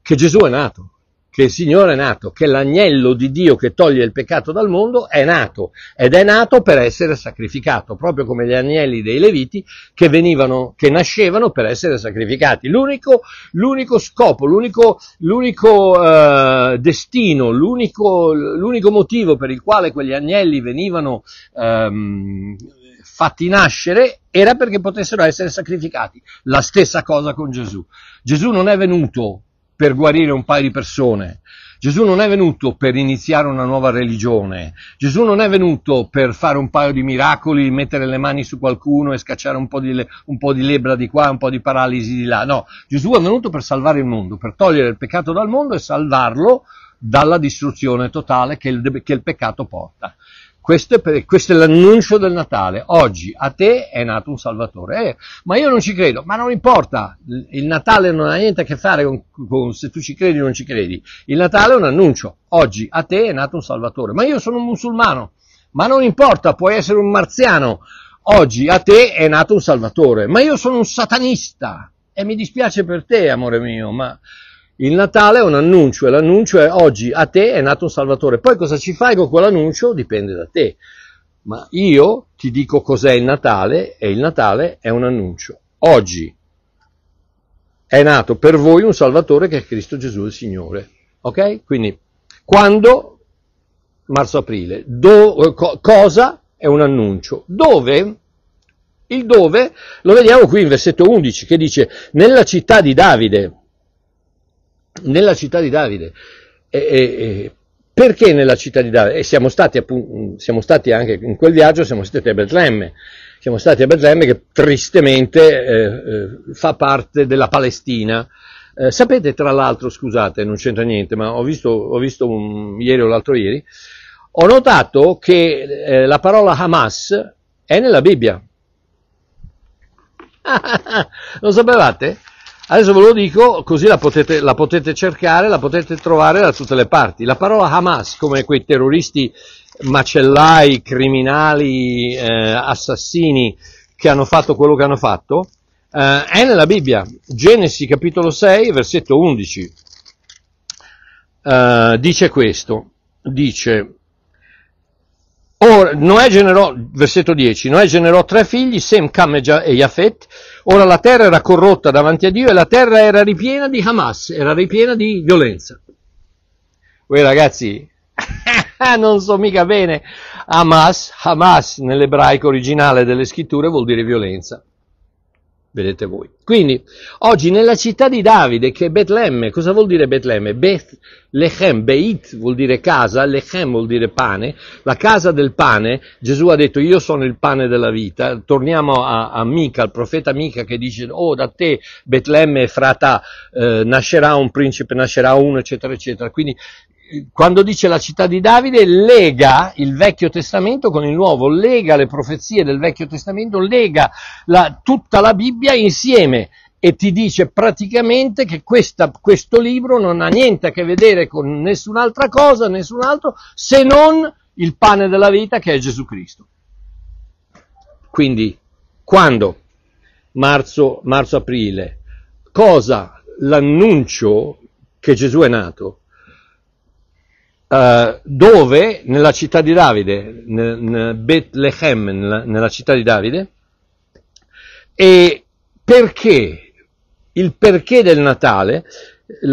che 0.00 0.14
Gesù 0.14 0.38
è 0.38 0.48
nato 0.48 0.93
che 1.34 1.42
il 1.42 1.50
Signore 1.50 1.94
è 1.94 1.96
nato, 1.96 2.30
che 2.30 2.46
l'agnello 2.46 3.12
di 3.12 3.32
Dio 3.32 3.56
che 3.56 3.74
toglie 3.74 4.04
il 4.04 4.12
peccato 4.12 4.52
dal 4.52 4.68
mondo 4.68 5.08
è 5.08 5.24
nato 5.24 5.72
ed 5.96 6.14
è 6.14 6.22
nato 6.22 6.62
per 6.62 6.78
essere 6.78 7.16
sacrificato, 7.16 7.96
proprio 7.96 8.24
come 8.24 8.46
gli 8.46 8.52
agnelli 8.52 9.02
dei 9.02 9.18
Leviti 9.18 9.64
che 9.94 10.08
venivano, 10.08 10.74
che 10.76 10.90
nascevano 10.90 11.50
per 11.50 11.64
essere 11.64 11.98
sacrificati. 11.98 12.68
L'unico, 12.68 13.22
l'unico 13.50 13.98
scopo, 13.98 14.46
l'unico, 14.46 15.00
l'unico 15.18 15.98
uh, 15.98 16.76
destino, 16.76 17.50
l'unico, 17.50 18.32
l'unico, 18.32 18.92
motivo 18.92 19.34
per 19.34 19.50
il 19.50 19.60
quale 19.60 19.90
quegli 19.90 20.12
agnelli 20.12 20.60
venivano 20.60 21.24
um, 21.54 22.56
fatti 23.02 23.48
nascere 23.48 24.20
era 24.30 24.54
perché 24.54 24.78
potessero 24.78 25.24
essere 25.24 25.48
sacrificati. 25.48 26.22
La 26.44 26.60
stessa 26.60 27.02
cosa 27.02 27.34
con 27.34 27.50
Gesù. 27.50 27.84
Gesù 28.22 28.52
non 28.52 28.68
è 28.68 28.76
venuto 28.76 29.42
per 29.76 29.94
guarire 29.94 30.30
un 30.30 30.44
paio 30.44 30.62
di 30.62 30.70
persone. 30.70 31.40
Gesù 31.84 32.04
non 32.04 32.22
è 32.22 32.28
venuto 32.28 32.76
per 32.76 32.96
iniziare 32.96 33.46
una 33.46 33.64
nuova 33.64 33.90
religione. 33.90 34.72
Gesù 34.96 35.22
non 35.22 35.40
è 35.40 35.50
venuto 35.50 36.08
per 36.10 36.32
fare 36.32 36.56
un 36.56 36.70
paio 36.70 36.92
di 36.92 37.02
miracoli, 37.02 37.70
mettere 37.70 38.06
le 38.06 38.16
mani 38.16 38.42
su 38.42 38.58
qualcuno 38.58 39.12
e 39.12 39.18
scacciare 39.18 39.58
un 39.58 39.68
po, 39.68 39.80
di, 39.80 40.06
un 40.26 40.38
po' 40.38 40.54
di 40.54 40.62
lebbra 40.62 40.96
di 40.96 41.08
qua, 41.08 41.28
un 41.28 41.36
po' 41.36 41.50
di 41.50 41.60
paralisi 41.60 42.14
di 42.14 42.24
là. 42.24 42.46
No, 42.46 42.64
Gesù 42.88 43.10
è 43.10 43.20
venuto 43.20 43.50
per 43.50 43.62
salvare 43.62 43.98
il 43.98 44.06
mondo, 44.06 44.38
per 44.38 44.54
togliere 44.56 44.88
il 44.88 44.96
peccato 44.96 45.34
dal 45.34 45.48
mondo 45.48 45.74
e 45.74 45.78
salvarlo 45.78 46.64
dalla 46.96 47.36
distruzione 47.36 48.08
totale 48.08 48.56
che 48.56 48.70
il, 48.70 49.02
che 49.04 49.12
il 49.12 49.22
peccato 49.22 49.66
porta. 49.66 50.16
Questo 50.64 50.94
è, 50.94 51.00
per, 51.00 51.26
questo 51.26 51.52
è, 51.52 51.56
l'annuncio 51.56 52.16
del 52.16 52.32
Natale. 52.32 52.82
Oggi 52.86 53.34
a 53.36 53.50
te 53.50 53.90
è 53.90 54.02
nato 54.02 54.30
un 54.30 54.38
Salvatore. 54.38 55.08
Eh, 55.10 55.16
ma 55.44 55.58
io 55.58 55.68
non 55.68 55.82
ci 55.82 55.92
credo, 55.92 56.22
ma 56.24 56.36
non 56.36 56.50
importa. 56.50 57.18
Il 57.50 57.66
Natale 57.66 58.12
non 58.12 58.30
ha 58.30 58.36
niente 58.36 58.62
a 58.62 58.64
che 58.64 58.78
fare 58.78 59.04
con, 59.04 59.24
con, 59.30 59.74
se 59.74 59.90
tu 59.90 60.00
ci 60.00 60.14
credi 60.14 60.40
o 60.40 60.44
non 60.44 60.54
ci 60.54 60.64
credi. 60.64 61.02
Il 61.26 61.36
Natale 61.36 61.74
è 61.74 61.76
un 61.76 61.84
annuncio. 61.84 62.38
Oggi 62.48 62.86
a 62.88 63.02
te 63.02 63.26
è 63.26 63.32
nato 63.34 63.56
un 63.56 63.62
Salvatore. 63.62 64.14
Ma 64.14 64.24
io 64.24 64.38
sono 64.38 64.56
un 64.56 64.64
musulmano. 64.64 65.32
Ma 65.72 65.86
non 65.86 66.02
importa, 66.02 66.54
puoi 66.54 66.76
essere 66.76 66.98
un 66.98 67.10
marziano. 67.10 67.80
Oggi 68.22 68.66
a 68.66 68.78
te 68.78 69.12
è 69.12 69.28
nato 69.28 69.52
un 69.52 69.60
salvatore, 69.60 70.26
ma 70.26 70.40
io 70.40 70.56
sono 70.56 70.78
un 70.78 70.86
satanista 70.86 71.92
e 72.10 72.24
mi 72.24 72.36
dispiace 72.36 72.82
per 72.82 73.04
te, 73.04 73.28
amore 73.28 73.60
mio, 73.60 73.90
ma 73.90 74.18
il 74.76 74.94
Natale 74.94 75.38
è 75.38 75.42
un 75.42 75.54
annuncio 75.54 76.06
e 76.06 76.10
l'annuncio 76.10 76.58
è 76.60 76.70
oggi 76.70 77.12
a 77.12 77.26
te 77.26 77.52
è 77.52 77.60
nato 77.60 77.84
un 77.84 77.90
salvatore. 77.90 78.38
Poi 78.38 78.56
cosa 78.56 78.76
ci 78.76 78.92
fai 78.92 79.14
con 79.14 79.28
quell'annuncio 79.28 79.92
dipende 79.92 80.34
da 80.34 80.48
te. 80.50 80.76
Ma 81.42 81.66
io 81.70 82.28
ti 82.36 82.50
dico 82.50 82.80
cos'è 82.80 83.12
il 83.12 83.24
Natale 83.24 83.96
e 83.98 84.10
il 84.10 84.18
Natale 84.18 84.78
è 84.80 84.88
un 84.88 85.04
annuncio. 85.04 85.58
Oggi 85.78 86.34
è 87.86 88.02
nato 88.02 88.36
per 88.36 88.56
voi 88.56 88.82
un 88.82 88.94
Salvatore 88.94 89.46
che 89.46 89.58
è 89.58 89.64
Cristo 89.64 89.96
Gesù 89.96 90.24
il 90.24 90.32
Signore. 90.32 90.88
Ok? 91.20 91.64
Quindi 91.64 91.96
quando? 92.44 93.18
Marzo-aprile. 94.06 94.82
Do, 94.86 95.54
co, 95.54 95.78
cosa? 95.80 96.40
È 96.56 96.66
un 96.66 96.80
annuncio. 96.80 97.44
Dove? 97.46 98.16
Il 99.06 99.26
dove 99.26 99.72
lo 100.02 100.14
vediamo 100.14 100.46
qui 100.46 100.62
in 100.62 100.68
versetto 100.68 101.08
11 101.08 101.46
che 101.46 101.56
dice 101.56 101.88
nella 102.12 102.42
città 102.42 102.80
di 102.80 102.94
Davide. 102.94 103.63
Nella 105.04 105.34
città 105.34 105.60
di 105.60 105.70
Davide. 105.70 106.12
E, 106.68 106.78
e, 106.78 107.52
perché 107.92 108.32
nella 108.32 108.56
città 108.56 108.82
di 108.82 108.90
Davide? 108.90 109.18
E 109.18 109.22
siamo 109.22 109.48
stati, 109.48 109.78
appunto, 109.78 110.38
siamo 110.38 110.60
stati 110.60 110.92
anche 110.92 111.18
in 111.20 111.36
quel 111.36 111.52
viaggio, 111.52 111.84
siamo 111.84 112.04
stati 112.04 112.28
a 112.28 112.34
Betlemme. 112.34 112.92
Siamo 113.38 113.58
stati 113.58 113.82
a 113.82 113.86
Betlemme 113.86 114.24
che 114.24 114.42
tristemente 114.52 115.64
eh, 115.64 115.84
eh, 115.84 116.54
fa 116.54 116.74
parte 116.74 117.26
della 117.26 117.48
Palestina. 117.48 118.26
Eh, 118.74 118.90
sapete, 118.90 119.34
tra 119.34 119.52
l'altro, 119.52 119.88
scusate, 119.90 120.44
non 120.44 120.56
c'entra 120.56 120.82
niente, 120.82 121.14
ma 121.14 121.32
ho 121.32 121.42
visto, 121.42 121.68
ho 121.68 121.98
visto 121.98 122.26
un, 122.26 122.80
ieri 122.80 123.02
o 123.02 123.06
l'altro 123.06 123.36
ieri, 123.36 123.62
ho 124.32 124.46
notato 124.46 125.18
che 125.18 125.62
eh, 125.62 126.06
la 126.06 126.18
parola 126.18 126.56
Hamas 126.56 127.34
è 127.64 127.78
nella 127.78 128.00
Bibbia. 128.00 128.42
lo 131.40 131.50
sapevate? 131.50 132.18
Adesso 132.66 132.94
ve 132.94 133.00
lo 133.00 133.12
dico, 133.12 133.62
così 133.62 133.86
la 133.86 133.98
potete, 133.98 134.40
la 134.40 134.54
potete, 134.54 134.94
cercare, 134.94 135.48
la 135.48 135.58
potete 135.58 135.96
trovare 135.96 136.40
da 136.40 136.52
tutte 136.52 136.74
le 136.74 136.86
parti. 136.86 137.24
La 137.24 137.36
parola 137.36 137.68
Hamas, 137.68 138.16
come 138.16 138.44
quei 138.44 138.64
terroristi 138.64 139.30
macellai, 139.82 140.80
criminali, 140.80 142.14
eh, 142.14 142.52
assassini 142.52 143.54
che 143.94 144.08
hanno 144.08 144.24
fatto 144.24 144.54
quello 144.54 144.76
che 144.76 144.82
hanno 144.82 144.96
fatto, 144.96 145.46
eh, 145.92 146.24
è 146.24 146.44
nella 146.44 146.66
Bibbia. 146.66 147.06
Genesi 147.26 147.86
capitolo 147.86 148.30
6, 148.30 148.72
versetto 148.72 149.18
11. 149.18 149.72
Eh, 151.42 151.96
dice 152.00 152.28
questo, 152.30 152.90
dice, 153.20 153.94
Ora, 155.58 155.92
Noè 155.94 156.28
generò, 156.28 156.74
versetto 156.76 157.32
10, 157.32 157.68
Noè 157.70 157.86
generò 157.86 158.24
tre 158.24 158.44
figli, 158.44 158.80
Sem, 158.80 159.10
Cam 159.10 159.34
e 159.34 159.40
Yafet, 159.40 160.26
ora 160.64 160.84
la 160.84 160.98
terra 160.98 161.24
era 161.24 161.40
corrotta 161.40 161.90
davanti 161.90 162.26
a 162.26 162.30
Dio 162.30 162.48
e 162.48 162.52
la 162.52 162.66
terra 162.66 163.00
era 163.00 163.22
ripiena 163.22 163.68
di 163.68 163.80
Hamas, 163.80 164.30
era 164.30 164.52
ripiena 164.52 164.94
di 164.94 165.22
violenza. 165.24 165.78
Voi 167.06 167.22
ragazzi, 167.22 167.88
non 168.98 169.20
so 169.20 169.38
mica 169.38 169.64
bene, 169.64 170.02
Hamas, 170.46 171.12
Hamas 171.22 171.78
nell'ebraico 171.78 172.48
originale 172.48 173.04
delle 173.04 173.24
scritture 173.24 173.68
vuol 173.68 173.84
dire 173.84 174.04
violenza 174.04 174.62
vedete 175.74 176.06
voi. 176.06 176.28
Quindi, 176.44 176.80
oggi 177.18 177.50
nella 177.50 177.74
città 177.74 178.08
di 178.08 178.22
Davide, 178.22 178.70
che 178.70 178.86
è 178.86 178.90
Betlemme, 178.90 179.50
cosa 179.50 179.72
vuol 179.72 179.88
dire 179.88 180.06
Betlemme? 180.06 180.54
Beth 180.54 180.96
Lechem, 181.30 181.82
Beit 181.82 182.36
vuol 182.36 182.54
dire 182.54 182.78
casa, 182.78 183.24
Lechem 183.24 183.70
vuol 183.72 183.88
dire 183.88 184.08
pane, 184.08 184.54
la 184.84 184.94
casa 184.94 185.32
del 185.32 185.52
pane, 185.52 186.00
Gesù 186.20 186.46
ha 186.46 186.54
detto 186.54 186.78
io 186.78 187.00
sono 187.00 187.24
il 187.24 187.36
pane 187.38 187.66
della 187.66 187.90
vita, 187.90 188.40
torniamo 188.44 189.04
a, 189.04 189.32
a 189.32 189.44
Mica, 189.44 189.82
al 189.82 189.90
profeta 189.90 190.32
Mica 190.32 190.62
che 190.62 190.78
dice, 190.78 191.08
oh 191.10 191.34
da 191.34 191.48
te 191.48 191.80
Betlemme 192.04 192.68
frata 192.68 193.20
eh, 193.52 193.82
nascerà 193.84 194.36
un 194.36 194.52
principe, 194.52 194.94
nascerà 194.94 195.34
uno, 195.34 195.58
eccetera, 195.58 195.92
eccetera. 195.92 196.30
Quindi 196.30 196.56
quando 197.32 197.62
dice 197.62 197.88
la 197.88 197.98
città 197.98 198.26
di 198.26 198.40
Davide, 198.40 198.84
lega 198.84 199.72
il 199.76 199.96
Vecchio 199.96 200.30
Testamento 200.30 200.90
con 200.90 201.04
il 201.04 201.14
Nuovo, 201.14 201.48
lega 201.48 201.96
le 201.96 202.06
profezie 202.06 202.64
del 202.64 202.78
Vecchio 202.78 203.06
Testamento, 203.06 203.58
lega 203.58 204.10
la, 204.46 204.80
tutta 204.82 205.20
la 205.20 205.34
Bibbia 205.34 205.74
insieme 205.74 206.50
e 206.78 206.96
ti 206.96 207.12
dice 207.12 207.46
praticamente 207.48 208.44
che 208.44 208.62
questa, 208.62 209.10
questo 209.10 209.60
libro 209.60 209.98
non 209.98 210.20
ha 210.20 210.28
niente 210.28 210.68
a 210.68 210.70
che 210.70 210.84
vedere 210.84 211.26
con 211.26 211.60
nessun'altra 211.62 212.28
cosa, 212.28 212.68
nessun 212.68 213.02
altro, 213.02 213.34
se 213.54 213.82
non 213.82 214.30
il 214.54 214.76
pane 214.76 215.08
della 215.08 215.30
vita 215.30 215.58
che 215.58 215.74
è 215.74 215.78
Gesù 215.78 216.04
Cristo. 216.04 216.46
Quindi, 218.10 218.56
quando? 219.02 219.60
Marzo, 220.32 221.00
marzo-aprile. 221.04 222.00
Cosa? 222.52 223.20
L'annuncio 223.40 224.58
che 225.00 225.14
Gesù 225.14 225.40
è 225.40 225.48
nato 225.48 226.00
Uh, 227.66 228.20
dove? 228.22 229.02
Nella 229.04 229.32
città 229.32 229.60
di 229.60 229.72
Davide, 229.72 230.42
nel 230.46 231.14
Bethlehem, 231.16 232.04
nella, 232.04 232.44
nella, 232.44 232.68
città 232.68 232.94
di 232.94 233.02
Davide, 233.02 233.48
e 234.94 235.44
perché, 235.82 236.72
il 237.32 237.54
perché 237.56 238.02
del 238.02 238.20
Natale, 238.20 238.84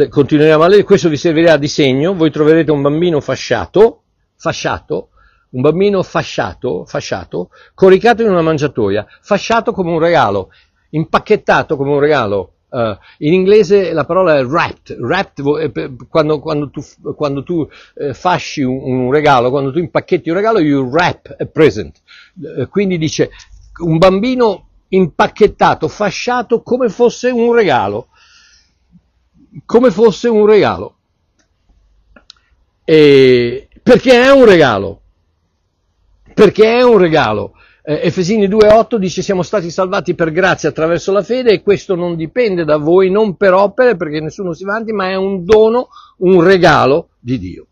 continueremo 0.10 0.62
a 0.62 0.68
leggere, 0.68 0.84
questo 0.84 1.10
vi 1.10 1.18
servirà 1.18 1.58
di 1.58 1.68
segno, 1.68 2.14
voi 2.14 2.32
troverete 2.32 2.72
un 2.72 2.82
bambino 2.82 3.22
fasciato, 3.22 4.04
fasciato, 4.36 5.10
un 5.52 5.62
bambino 5.62 6.04
fasciato, 6.04 6.86
fasciato, 6.86 7.50
coricato 7.74 8.22
in 8.22 8.30
una 8.30 8.42
mangiatoia, 8.42 9.06
fasciato 9.22 9.72
come 9.72 9.92
un 9.92 10.00
regalo, 10.00 10.52
impacchettato 10.92 11.76
come 11.76 11.92
un 11.92 12.00
regalo, 12.00 12.54
Uh, 12.72 12.98
in 13.18 13.34
inglese 13.34 13.92
la 13.92 14.06
parola 14.06 14.38
è 14.38 14.46
wrapped, 14.46 14.98
wrapped 14.98 15.46
eh, 15.76 15.96
quando, 16.08 16.40
quando, 16.40 16.70
tu, 16.70 16.82
quando 17.18 17.44
tu 17.44 17.68
eh, 17.96 18.14
fasci 18.14 18.62
un, 18.62 18.82
un, 18.82 19.12
regalo, 19.12 19.50
quando 19.50 19.74
tu 19.74 19.80
impacchetti 19.80 20.30
un 20.30 20.36
regalo, 20.38 20.60
you 20.60 20.88
wrap 20.88 21.36
a 21.38 21.46
present. 21.48 22.02
Uh, 22.40 22.70
quindi 22.70 22.98
dice 22.98 23.32
un 23.80 23.98
bambino 23.98 24.68
impacchettato, 24.88 25.90
fasciato 25.90 26.62
come 26.62 26.88
fosse 26.88 27.30
un 27.30 27.54
regalo, 27.54 28.08
come 29.66 29.92
fosse 29.92 30.30
un 30.30 30.46
regalo. 30.46 30.96
E 32.86 33.68
perché 33.84 34.22
è 34.24 34.32
un 34.32 34.46
regalo? 34.46 35.02
Perché 36.34 36.78
è 36.78 36.84
un 36.84 36.98
regalo? 36.98 37.54
Eh, 37.84 38.02
Efesini 38.04 38.48
2.8 38.48 38.98
dice 38.98 39.22
siamo 39.22 39.42
stati 39.42 39.72
salvati 39.72 40.14
per 40.14 40.32
grazia 40.32 40.70
attraverso 40.70 41.12
la 41.12 41.24
fede 41.24 41.52
e 41.52 41.62
questo 41.64 41.96
non 41.96 42.16
dipende 42.16 42.64
da 42.64 42.78
voi, 42.78 43.10
non 43.10 43.36
per 43.36 43.54
opere 43.54 43.96
perché 43.96 44.20
nessuno 44.20 44.54
si 44.54 44.64
vanti, 44.64 44.92
ma 44.92 45.10
è 45.10 45.16
un 45.16 45.44
dono, 45.44 45.90
un 46.18 46.44
regalo 46.44 47.10
di 47.20 47.40
Dio. 47.40 47.66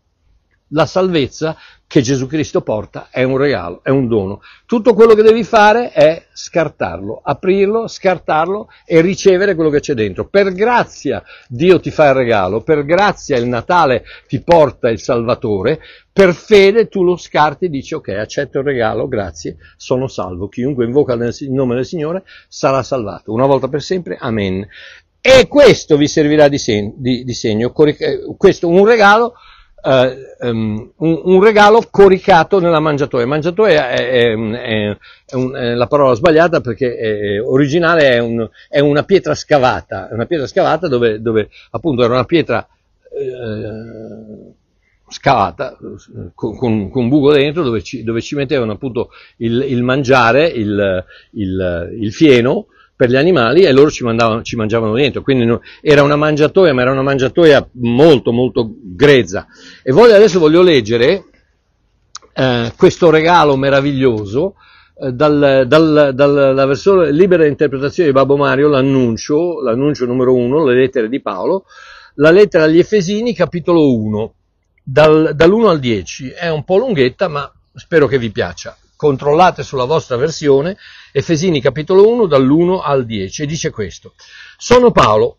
La 0.72 0.86
salvezza 0.86 1.56
che 1.90 2.02
Gesù 2.02 2.28
Cristo 2.28 2.60
porta 2.60 3.08
è 3.10 3.24
un 3.24 3.36
regalo, 3.36 3.80
è 3.82 3.90
un 3.90 4.06
dono. 4.06 4.42
Tutto 4.64 4.94
quello 4.94 5.14
che 5.14 5.22
devi 5.22 5.42
fare 5.42 5.90
è 5.90 6.26
scartarlo, 6.32 7.20
aprirlo, 7.20 7.88
scartarlo 7.88 8.68
e 8.84 9.00
ricevere 9.00 9.56
quello 9.56 9.70
che 9.70 9.80
c'è 9.80 9.94
dentro. 9.94 10.28
Per 10.28 10.52
grazia 10.52 11.20
Dio 11.48 11.80
ti 11.80 11.90
fa 11.90 12.10
il 12.10 12.14
regalo, 12.14 12.60
per 12.60 12.84
grazia 12.84 13.36
il 13.38 13.48
Natale 13.48 14.04
ti 14.28 14.40
porta 14.40 14.88
il 14.88 15.00
Salvatore, 15.00 15.80
per 16.12 16.32
fede 16.32 16.86
tu 16.86 17.02
lo 17.02 17.16
scarti 17.16 17.64
e 17.64 17.70
dici 17.70 17.94
ok, 17.94 18.10
accetto 18.10 18.58
il 18.58 18.64
regalo, 18.64 19.08
grazie, 19.08 19.56
sono 19.76 20.06
salvo. 20.06 20.48
Chiunque 20.48 20.84
invoca 20.84 21.14
il 21.14 21.50
nome 21.50 21.74
del 21.74 21.86
Signore 21.86 22.22
sarà 22.46 22.84
salvato. 22.84 23.32
Una 23.32 23.46
volta 23.46 23.66
per 23.66 23.82
sempre, 23.82 24.16
amen. 24.20 24.64
E 25.20 25.48
questo 25.48 25.96
vi 25.96 26.06
servirà 26.06 26.46
di, 26.46 26.58
segno, 26.58 26.92
di, 26.96 27.24
di 27.24 27.34
segno 27.34 27.72
questo 27.72 28.68
un 28.68 28.86
regalo 28.86 29.34
Um, 29.82 30.92
un, 30.96 31.20
un, 31.24 31.42
regalo 31.42 31.86
coricato 31.90 32.60
nella 32.60 32.80
mangiatoia. 32.80 33.26
Mangiatoia 33.26 33.88
è, 33.88 34.10
è, 34.10 34.34
è, 34.34 34.96
è 35.24 35.34
un, 35.34 35.74
la 35.76 35.86
parola 35.86 36.14
sbagliata 36.14 36.60
perché 36.60 37.40
originale 37.40 38.18
un, 38.18 38.46
è, 38.68 38.80
una 38.80 39.04
pietra 39.04 39.34
scavata, 39.34 40.08
una 40.12 40.26
pietra 40.26 40.46
scavata 40.46 40.86
dove, 40.86 41.22
dove 41.22 41.48
appunto 41.70 42.04
era 42.04 42.12
una 42.12 42.24
pietra 42.24 42.66
eh, 43.12 44.52
scavata 45.08 45.76
con, 46.34 46.56
con, 46.56 46.90
con, 46.90 47.02
un 47.02 47.08
buco 47.08 47.32
dentro 47.32 47.62
dove 47.62 47.82
ci, 47.82 48.04
dove 48.04 48.20
ci 48.20 48.34
mettevano 48.36 48.72
appunto 48.72 49.10
il, 49.38 49.64
il 49.66 49.82
mangiare, 49.82 50.46
il, 50.46 51.04
il, 51.32 51.90
il 51.98 52.12
fieno 52.12 52.66
per 53.00 53.08
gli 53.08 53.16
animali 53.16 53.62
e 53.62 53.72
loro 53.72 53.90
ci, 53.90 54.04
mandavano, 54.04 54.42
ci 54.42 54.56
mangiavano 54.56 54.92
dentro, 54.92 55.22
quindi 55.22 55.46
no, 55.46 55.62
era 55.80 56.02
una 56.02 56.16
mangiatoia, 56.16 56.74
ma 56.74 56.82
era 56.82 56.92
una 56.92 57.00
mangiatoia 57.00 57.66
molto 57.76 58.30
molto 58.30 58.74
grezza. 58.78 59.46
E 59.82 59.90
voglio, 59.90 60.12
adesso 60.12 60.38
voglio 60.38 60.60
leggere 60.60 61.24
eh, 62.34 62.70
questo 62.76 63.08
regalo 63.08 63.56
meraviglioso 63.56 64.56
eh, 65.00 65.12
dal, 65.12 65.64
dal, 65.66 66.10
dalla 66.12 66.66
versione 66.66 67.10
libera 67.10 67.46
interpretazione 67.46 68.10
di 68.10 68.14
Babbo 68.14 68.36
Mario, 68.36 68.68
l'annuncio, 68.68 69.62
l'annuncio 69.62 70.04
numero 70.04 70.34
uno, 70.34 70.66
le 70.66 70.74
lettere 70.74 71.08
di 71.08 71.22
Paolo, 71.22 71.64
la 72.16 72.30
lettera 72.30 72.64
agli 72.64 72.80
Efesini, 72.80 73.32
capitolo 73.32 73.94
1, 73.94 74.34
dal, 74.84 75.32
dall'1 75.34 75.68
al 75.68 75.78
10. 75.78 76.32
È 76.32 76.50
un 76.50 76.64
po' 76.64 76.76
lunghetta, 76.76 77.28
ma 77.28 77.50
spero 77.72 78.06
che 78.06 78.18
vi 78.18 78.30
piaccia. 78.30 78.76
Controllate 79.00 79.62
sulla 79.62 79.86
vostra 79.86 80.16
versione, 80.16 80.76
Efesini 81.10 81.62
capitolo 81.62 82.06
1 82.06 82.26
dall'1 82.26 82.82
al 82.84 83.06
10 83.06 83.44
e 83.44 83.46
dice 83.46 83.70
questo. 83.70 84.12
Sono 84.58 84.90
Paolo 84.90 85.38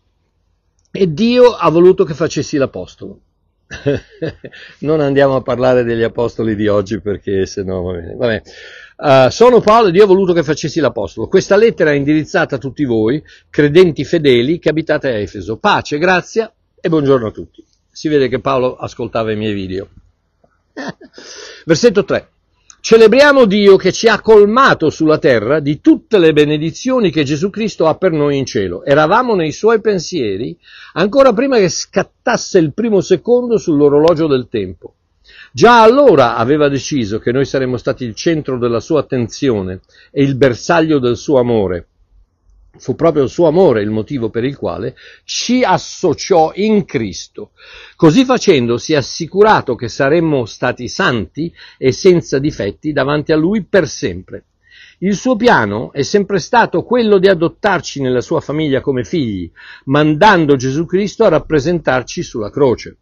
e 0.90 1.12
Dio 1.12 1.52
ha 1.52 1.70
voluto 1.70 2.02
che 2.02 2.12
facessi 2.12 2.56
l'apostolo. 2.56 3.20
non 4.80 4.98
andiamo 4.98 5.36
a 5.36 5.42
parlare 5.42 5.84
degli 5.84 6.02
apostoli 6.02 6.56
di 6.56 6.66
oggi 6.66 7.00
perché 7.00 7.46
se 7.46 7.62
no 7.62 7.82
va 7.82 7.92
bene. 7.92 8.14
Vabbè. 8.16 8.42
Uh, 8.96 9.30
sono 9.30 9.60
Paolo 9.60 9.90
e 9.90 9.92
Dio 9.92 10.02
ha 10.02 10.08
voluto 10.08 10.32
che 10.32 10.42
facessi 10.42 10.80
l'apostolo. 10.80 11.28
Questa 11.28 11.54
lettera 11.54 11.92
è 11.92 11.94
indirizzata 11.94 12.56
a 12.56 12.58
tutti 12.58 12.82
voi, 12.84 13.22
credenti 13.48 14.04
fedeli 14.04 14.58
che 14.58 14.70
abitate 14.70 15.06
a 15.06 15.18
Efeso. 15.18 15.58
Pace, 15.58 15.98
grazia 15.98 16.52
e 16.80 16.88
buongiorno 16.88 17.28
a 17.28 17.30
tutti. 17.30 17.64
Si 17.88 18.08
vede 18.08 18.26
che 18.26 18.40
Paolo 18.40 18.74
ascoltava 18.74 19.30
i 19.30 19.36
miei 19.36 19.54
video. 19.54 19.88
Versetto 21.64 22.04
3. 22.04 22.31
Celebriamo 22.84 23.44
Dio 23.44 23.76
che 23.76 23.92
ci 23.92 24.08
ha 24.08 24.20
colmato 24.20 24.90
sulla 24.90 25.18
terra 25.18 25.60
di 25.60 25.80
tutte 25.80 26.18
le 26.18 26.32
benedizioni 26.32 27.12
che 27.12 27.22
Gesù 27.22 27.48
Cristo 27.48 27.86
ha 27.86 27.94
per 27.94 28.10
noi 28.10 28.38
in 28.38 28.44
cielo. 28.44 28.84
Eravamo 28.84 29.36
nei 29.36 29.52
suoi 29.52 29.80
pensieri 29.80 30.58
ancora 30.94 31.32
prima 31.32 31.58
che 31.58 31.68
scattasse 31.68 32.58
il 32.58 32.72
primo 32.74 33.00
secondo 33.00 33.56
sull'orologio 33.56 34.26
del 34.26 34.48
tempo. 34.50 34.94
Già 35.52 35.80
allora 35.80 36.34
aveva 36.34 36.68
deciso 36.68 37.20
che 37.20 37.30
noi 37.30 37.44
saremmo 37.44 37.76
stati 37.76 38.02
il 38.02 38.16
centro 38.16 38.58
della 38.58 38.80
sua 38.80 38.98
attenzione 38.98 39.82
e 40.10 40.24
il 40.24 40.34
bersaglio 40.34 40.98
del 40.98 41.16
suo 41.16 41.38
amore 41.38 41.86
Fu 42.78 42.94
proprio 42.94 43.24
il 43.24 43.28
suo 43.28 43.48
amore 43.48 43.82
il 43.82 43.90
motivo 43.90 44.30
per 44.30 44.44
il 44.44 44.56
quale 44.56 44.96
ci 45.24 45.62
associò 45.62 46.52
in 46.54 46.84
Cristo. 46.86 47.50
Così 47.96 48.24
facendo 48.24 48.78
si 48.78 48.94
è 48.94 48.96
assicurato 48.96 49.74
che 49.74 49.88
saremmo 49.88 50.46
stati 50.46 50.88
santi 50.88 51.52
e 51.76 51.92
senza 51.92 52.38
difetti 52.38 52.92
davanti 52.92 53.32
a 53.32 53.36
Lui 53.36 53.62
per 53.64 53.86
sempre. 53.86 54.44
Il 54.98 55.16
suo 55.16 55.36
piano 55.36 55.92
è 55.92 56.02
sempre 56.02 56.38
stato 56.38 56.82
quello 56.84 57.18
di 57.18 57.28
adottarci 57.28 58.00
nella 58.00 58.20
sua 58.20 58.40
famiglia 58.40 58.80
come 58.80 59.04
figli, 59.04 59.50
mandando 59.86 60.56
Gesù 60.56 60.86
Cristo 60.86 61.24
a 61.24 61.28
rappresentarci 61.28 62.22
sulla 62.22 62.50
croce. 62.50 62.96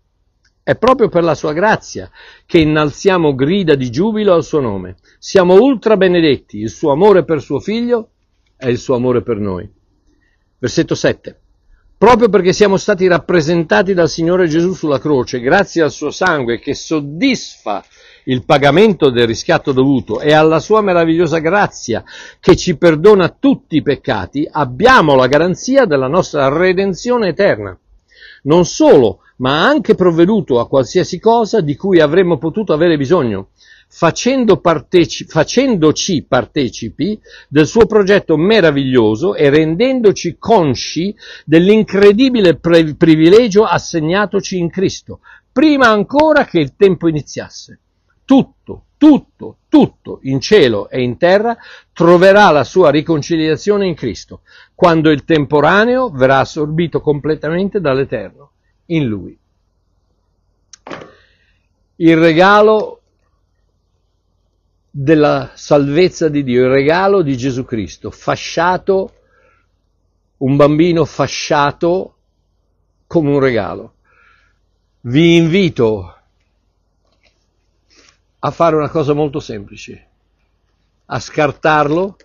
È 0.63 0.77
proprio 0.77 1.09
per 1.09 1.25
la 1.25 1.35
sua 1.35 1.53
grazia 1.53 2.11
che 2.47 2.59
innalziamo 2.59 3.35
grida 3.35 3.75
di 3.75 3.91
giubilo 3.91 4.33
al 4.33 4.45
suo 4.45 4.61
nome. 4.61 4.97
Siamo 5.19 5.55
ultra 5.55 5.97
benedetti, 5.97 6.59
il 6.59 6.71
suo 6.71 6.91
amore 6.91 7.25
per 7.25 7.41
suo 7.41 7.61
figlio 7.61 8.11
è 8.61 8.68
il 8.68 8.79
suo 8.79 8.94
amore 8.94 9.23
per 9.23 9.38
noi. 9.38 9.68
Versetto 10.59 10.94
7. 10.94 11.40
Proprio 11.96 12.29
perché 12.29 12.53
siamo 12.53 12.77
stati 12.77 13.07
rappresentati 13.09 13.94
dal 13.94 14.09
Signore 14.09 14.49
Gesù 14.49 14.73
sulla 14.75 14.99
croce, 14.99 15.40
grazie 15.40 15.83
al 15.83 15.90
suo 15.90 16.11
sangue 16.11 16.59
che 16.59 16.75
soddisfa 16.75 17.85
il 18.25 18.44
pagamento 18.44 19.11
del 19.11 19.27
riscatto 19.27 19.73
dovuto 19.73 20.20
e 20.20 20.33
alla 20.33 20.61
sua 20.61 20.83
meravigliosa 20.83 21.38
grazia 21.38 22.05
che 22.38 22.57
ci 22.57 22.77
perdona 22.77 23.29
tutti 23.29 23.77
i 23.77 23.83
peccati, 23.83 24.49
abbiamo 24.51 25.14
la 25.14 25.27
garanzia 25.27 25.85
della 25.85 26.09
nostra 26.09 26.49
redenzione 26.49 27.29
eterna. 27.29 27.77
Non 28.42 28.64
solo, 28.64 29.20
ma 29.37 29.62
ha 29.62 29.68
anche 29.68 29.94
provveduto 29.94 30.61
a 30.61 30.68
qualsiasi 30.68 31.18
cosa 31.18 31.61
di 31.61 31.77
cui 31.77 32.01
avremmo 32.01 32.38
potuto 32.38 32.73
avere 32.73 32.96
bisogno, 32.96 33.49
parteci- 34.61 35.24
facendoci 35.24 36.22
partecipi 36.22 37.20
del 37.48 37.66
suo 37.66 37.87
progetto 37.87 38.37
meraviglioso 38.37 39.35
e 39.35 39.50
rendendoci 39.50 40.37
consci 40.38 41.14
dell'incredibile 41.44 42.57
pre- 42.57 42.94
privilegio 42.94 43.64
assegnatoci 43.64 44.59
in 44.59 44.70
Cristo, 44.70 45.20
prima 45.50 45.88
ancora 45.88 46.44
che 46.44 46.61
il 46.61 46.76
tempo 46.76 47.09
iniziasse. 47.09 47.81
Tutto, 48.24 48.85
tutto, 48.96 49.57
tutto 49.68 50.20
in 50.22 50.40
cielo 50.40 50.88
e 50.88 51.03
in 51.03 51.18
terra 51.18 51.57
troverà 51.92 52.50
la 52.50 52.62
sua 52.62 52.90
riconciliazione 52.90 53.87
in 53.87 53.94
Cristo, 53.94 54.42
quando 54.72 55.11
il 55.11 55.24
temporaneo 55.24 56.11
verrà 56.11 56.38
assorbito 56.38 57.00
completamente 57.00 57.81
dall'Eterno, 57.81 58.53
in 58.87 59.07
Lui. 59.07 59.37
Il 61.96 62.16
regalo 62.16 63.00
della 64.90 65.53
salvezza 65.55 66.29
di 66.29 66.42
Dio, 66.42 66.64
il 66.64 66.70
regalo 66.70 67.22
di 67.22 67.37
Gesù 67.37 67.64
Cristo, 67.64 68.11
fasciato, 68.11 69.14
un 70.38 70.57
bambino 70.57 71.05
fasciato 71.05 72.16
come 73.07 73.31
un 73.31 73.38
regalo. 73.38 73.94
Vi 75.03 75.37
invito 75.37 76.16
a 78.40 78.50
fare 78.50 78.76
una 78.76 78.88
cosa 78.88 79.12
molto 79.12 79.38
semplice, 79.38 80.09
a 81.07 81.20
scartarlo 81.20 82.16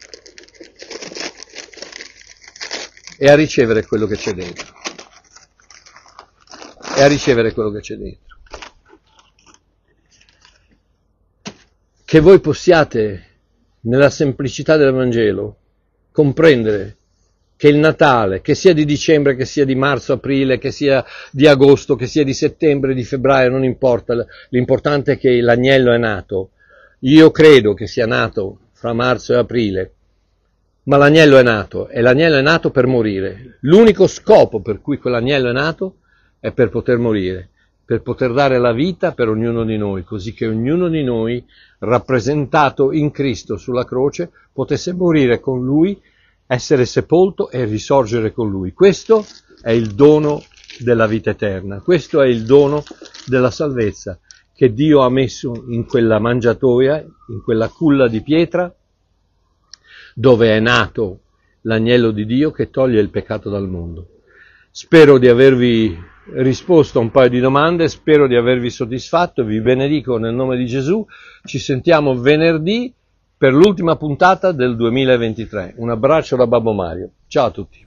e 3.18 3.30
a 3.30 3.36
ricevere 3.36 3.86
quello 3.86 4.08
che 4.08 4.16
c'è 4.16 4.34
dentro. 4.34 4.74
E 6.98 7.02
a 7.04 7.08
ricevere 7.08 7.54
quello 7.54 7.72
che 7.72 7.82
c'è 7.82 7.96
dentro. 7.96 8.25
Che 12.16 12.22
voi 12.22 12.40
possiate, 12.40 13.24
nella 13.82 14.10
semplicità 14.10 14.78
del 14.78 14.94
Vangelo, 14.94 15.58
comprendere 16.14 16.96
che 17.58 17.68
il 17.68 17.76
Natale, 17.76 18.40
che 18.40 18.56
sia 18.56 18.74
di 18.74 18.86
dicembre, 18.86 19.36
che 19.36 19.44
sia 19.44 19.66
di 19.66 19.76
marzo, 19.76 20.14
aprile, 20.14 20.58
che 20.58 20.72
sia 20.72 21.04
di 21.30 21.46
agosto, 21.46 21.98
che 21.98 22.08
sia 22.08 22.24
di 22.24 22.34
settembre, 22.34 22.94
di 22.94 23.04
febbraio, 23.04 23.50
non 23.50 23.66
importa, 23.66 24.16
l'importante 24.48 25.12
è 25.12 25.18
che 25.18 25.42
l'agnello 25.42 25.92
è 25.92 25.98
nato. 25.98 26.52
Io 27.00 27.32
credo 27.32 27.74
che 27.74 27.86
sia 27.86 28.06
nato 28.06 28.60
fra 28.72 28.94
marzo 28.94 29.34
e 29.34 29.38
aprile, 29.38 29.94
ma 30.84 30.96
l'agnello 30.96 31.38
è 31.38 31.44
nato 31.44 31.90
e 31.90 32.00
l'agnello 32.00 32.38
è 32.38 32.42
nato 32.42 32.72
per 32.72 32.88
morire. 32.88 33.58
L'unico 33.64 34.08
scopo 34.08 34.62
per 34.62 34.80
cui 34.80 35.00
quell'agnello 35.00 35.50
è 35.50 35.54
nato 35.54 35.98
è 36.40 36.54
per 36.54 36.70
poter 36.70 36.98
morire 36.98 37.50
per 37.86 38.02
poter 38.02 38.34
dare 38.34 38.58
la 38.58 38.74
vita 38.74 39.14
per 39.14 39.30
ognuno 39.30 39.64
di 39.64 39.78
noi, 39.78 40.04
così 40.04 40.34
che 40.34 40.48
ognuno 40.48 40.90
di 40.90 41.04
noi, 41.04 41.46
rappresentato 41.80 42.92
in 42.92 43.12
Cristo 43.12 43.58
sulla 43.58 43.86
croce, 43.86 44.32
potesse 44.52 44.94
morire 44.94 45.40
con 45.40 45.64
Lui, 45.64 46.02
essere 46.48 46.86
sepolto 46.86 47.50
e 47.50 47.66
risorgere 47.66 48.34
con 48.34 48.50
Lui. 48.50 48.74
Questo 48.74 49.24
è 49.62 49.72
il 49.72 49.94
dono 49.94 50.44
della 50.80 51.06
vita 51.06 51.30
eterna, 51.30 51.80
questo 51.80 52.22
è 52.22 52.28
il 52.28 52.44
dono 52.44 52.84
della 53.28 53.52
salvezza 53.52 54.20
che 54.54 54.74
Dio 54.74 55.02
ha 55.02 55.10
messo 55.10 55.66
in 55.68 55.86
quella 55.86 56.18
mangiatoia, 56.18 57.06
in 57.28 57.44
quella 57.44 57.68
culla 57.68 58.08
di 58.08 58.22
pietra, 58.22 58.74
dove 60.14 60.56
è 60.56 60.60
nato 60.60 61.20
l'agnello 61.62 62.12
di 62.12 62.26
Dio 62.26 62.52
che 62.52 62.70
toglie 62.70 63.02
il 63.02 63.10
peccato 63.10 63.50
dal 63.50 63.68
mondo. 63.68 64.22
Spero 64.72 65.18
di 65.18 65.28
avervi 65.28 65.98
risposto 66.34 67.00
a 67.00 67.02
un 67.02 67.12
paio 67.12 67.30
di 67.30 67.40
domande, 67.40 67.88
spero 67.88 68.28
di 68.28 68.36
avervi 68.36 68.70
soddisfatto, 68.70 69.44
vi 69.44 69.62
benedico 69.62 70.18
nel 70.18 70.34
nome 70.34 70.58
di 70.58 70.66
Gesù, 70.66 71.06
ci 71.44 71.60
sentiamo 71.60 72.20
venerdì 72.20 72.94
per 73.38 73.54
l'ultima 73.54 73.96
puntata 73.96 74.52
del 74.52 74.76
2023. 74.76 75.76
Un 75.78 75.90
abbraccio 75.90 76.36
da 76.36 76.48
Babbo 76.48 76.74
Mario, 76.74 77.12
ciao 77.28 77.48
a 77.48 77.52
tutti. 77.52 77.85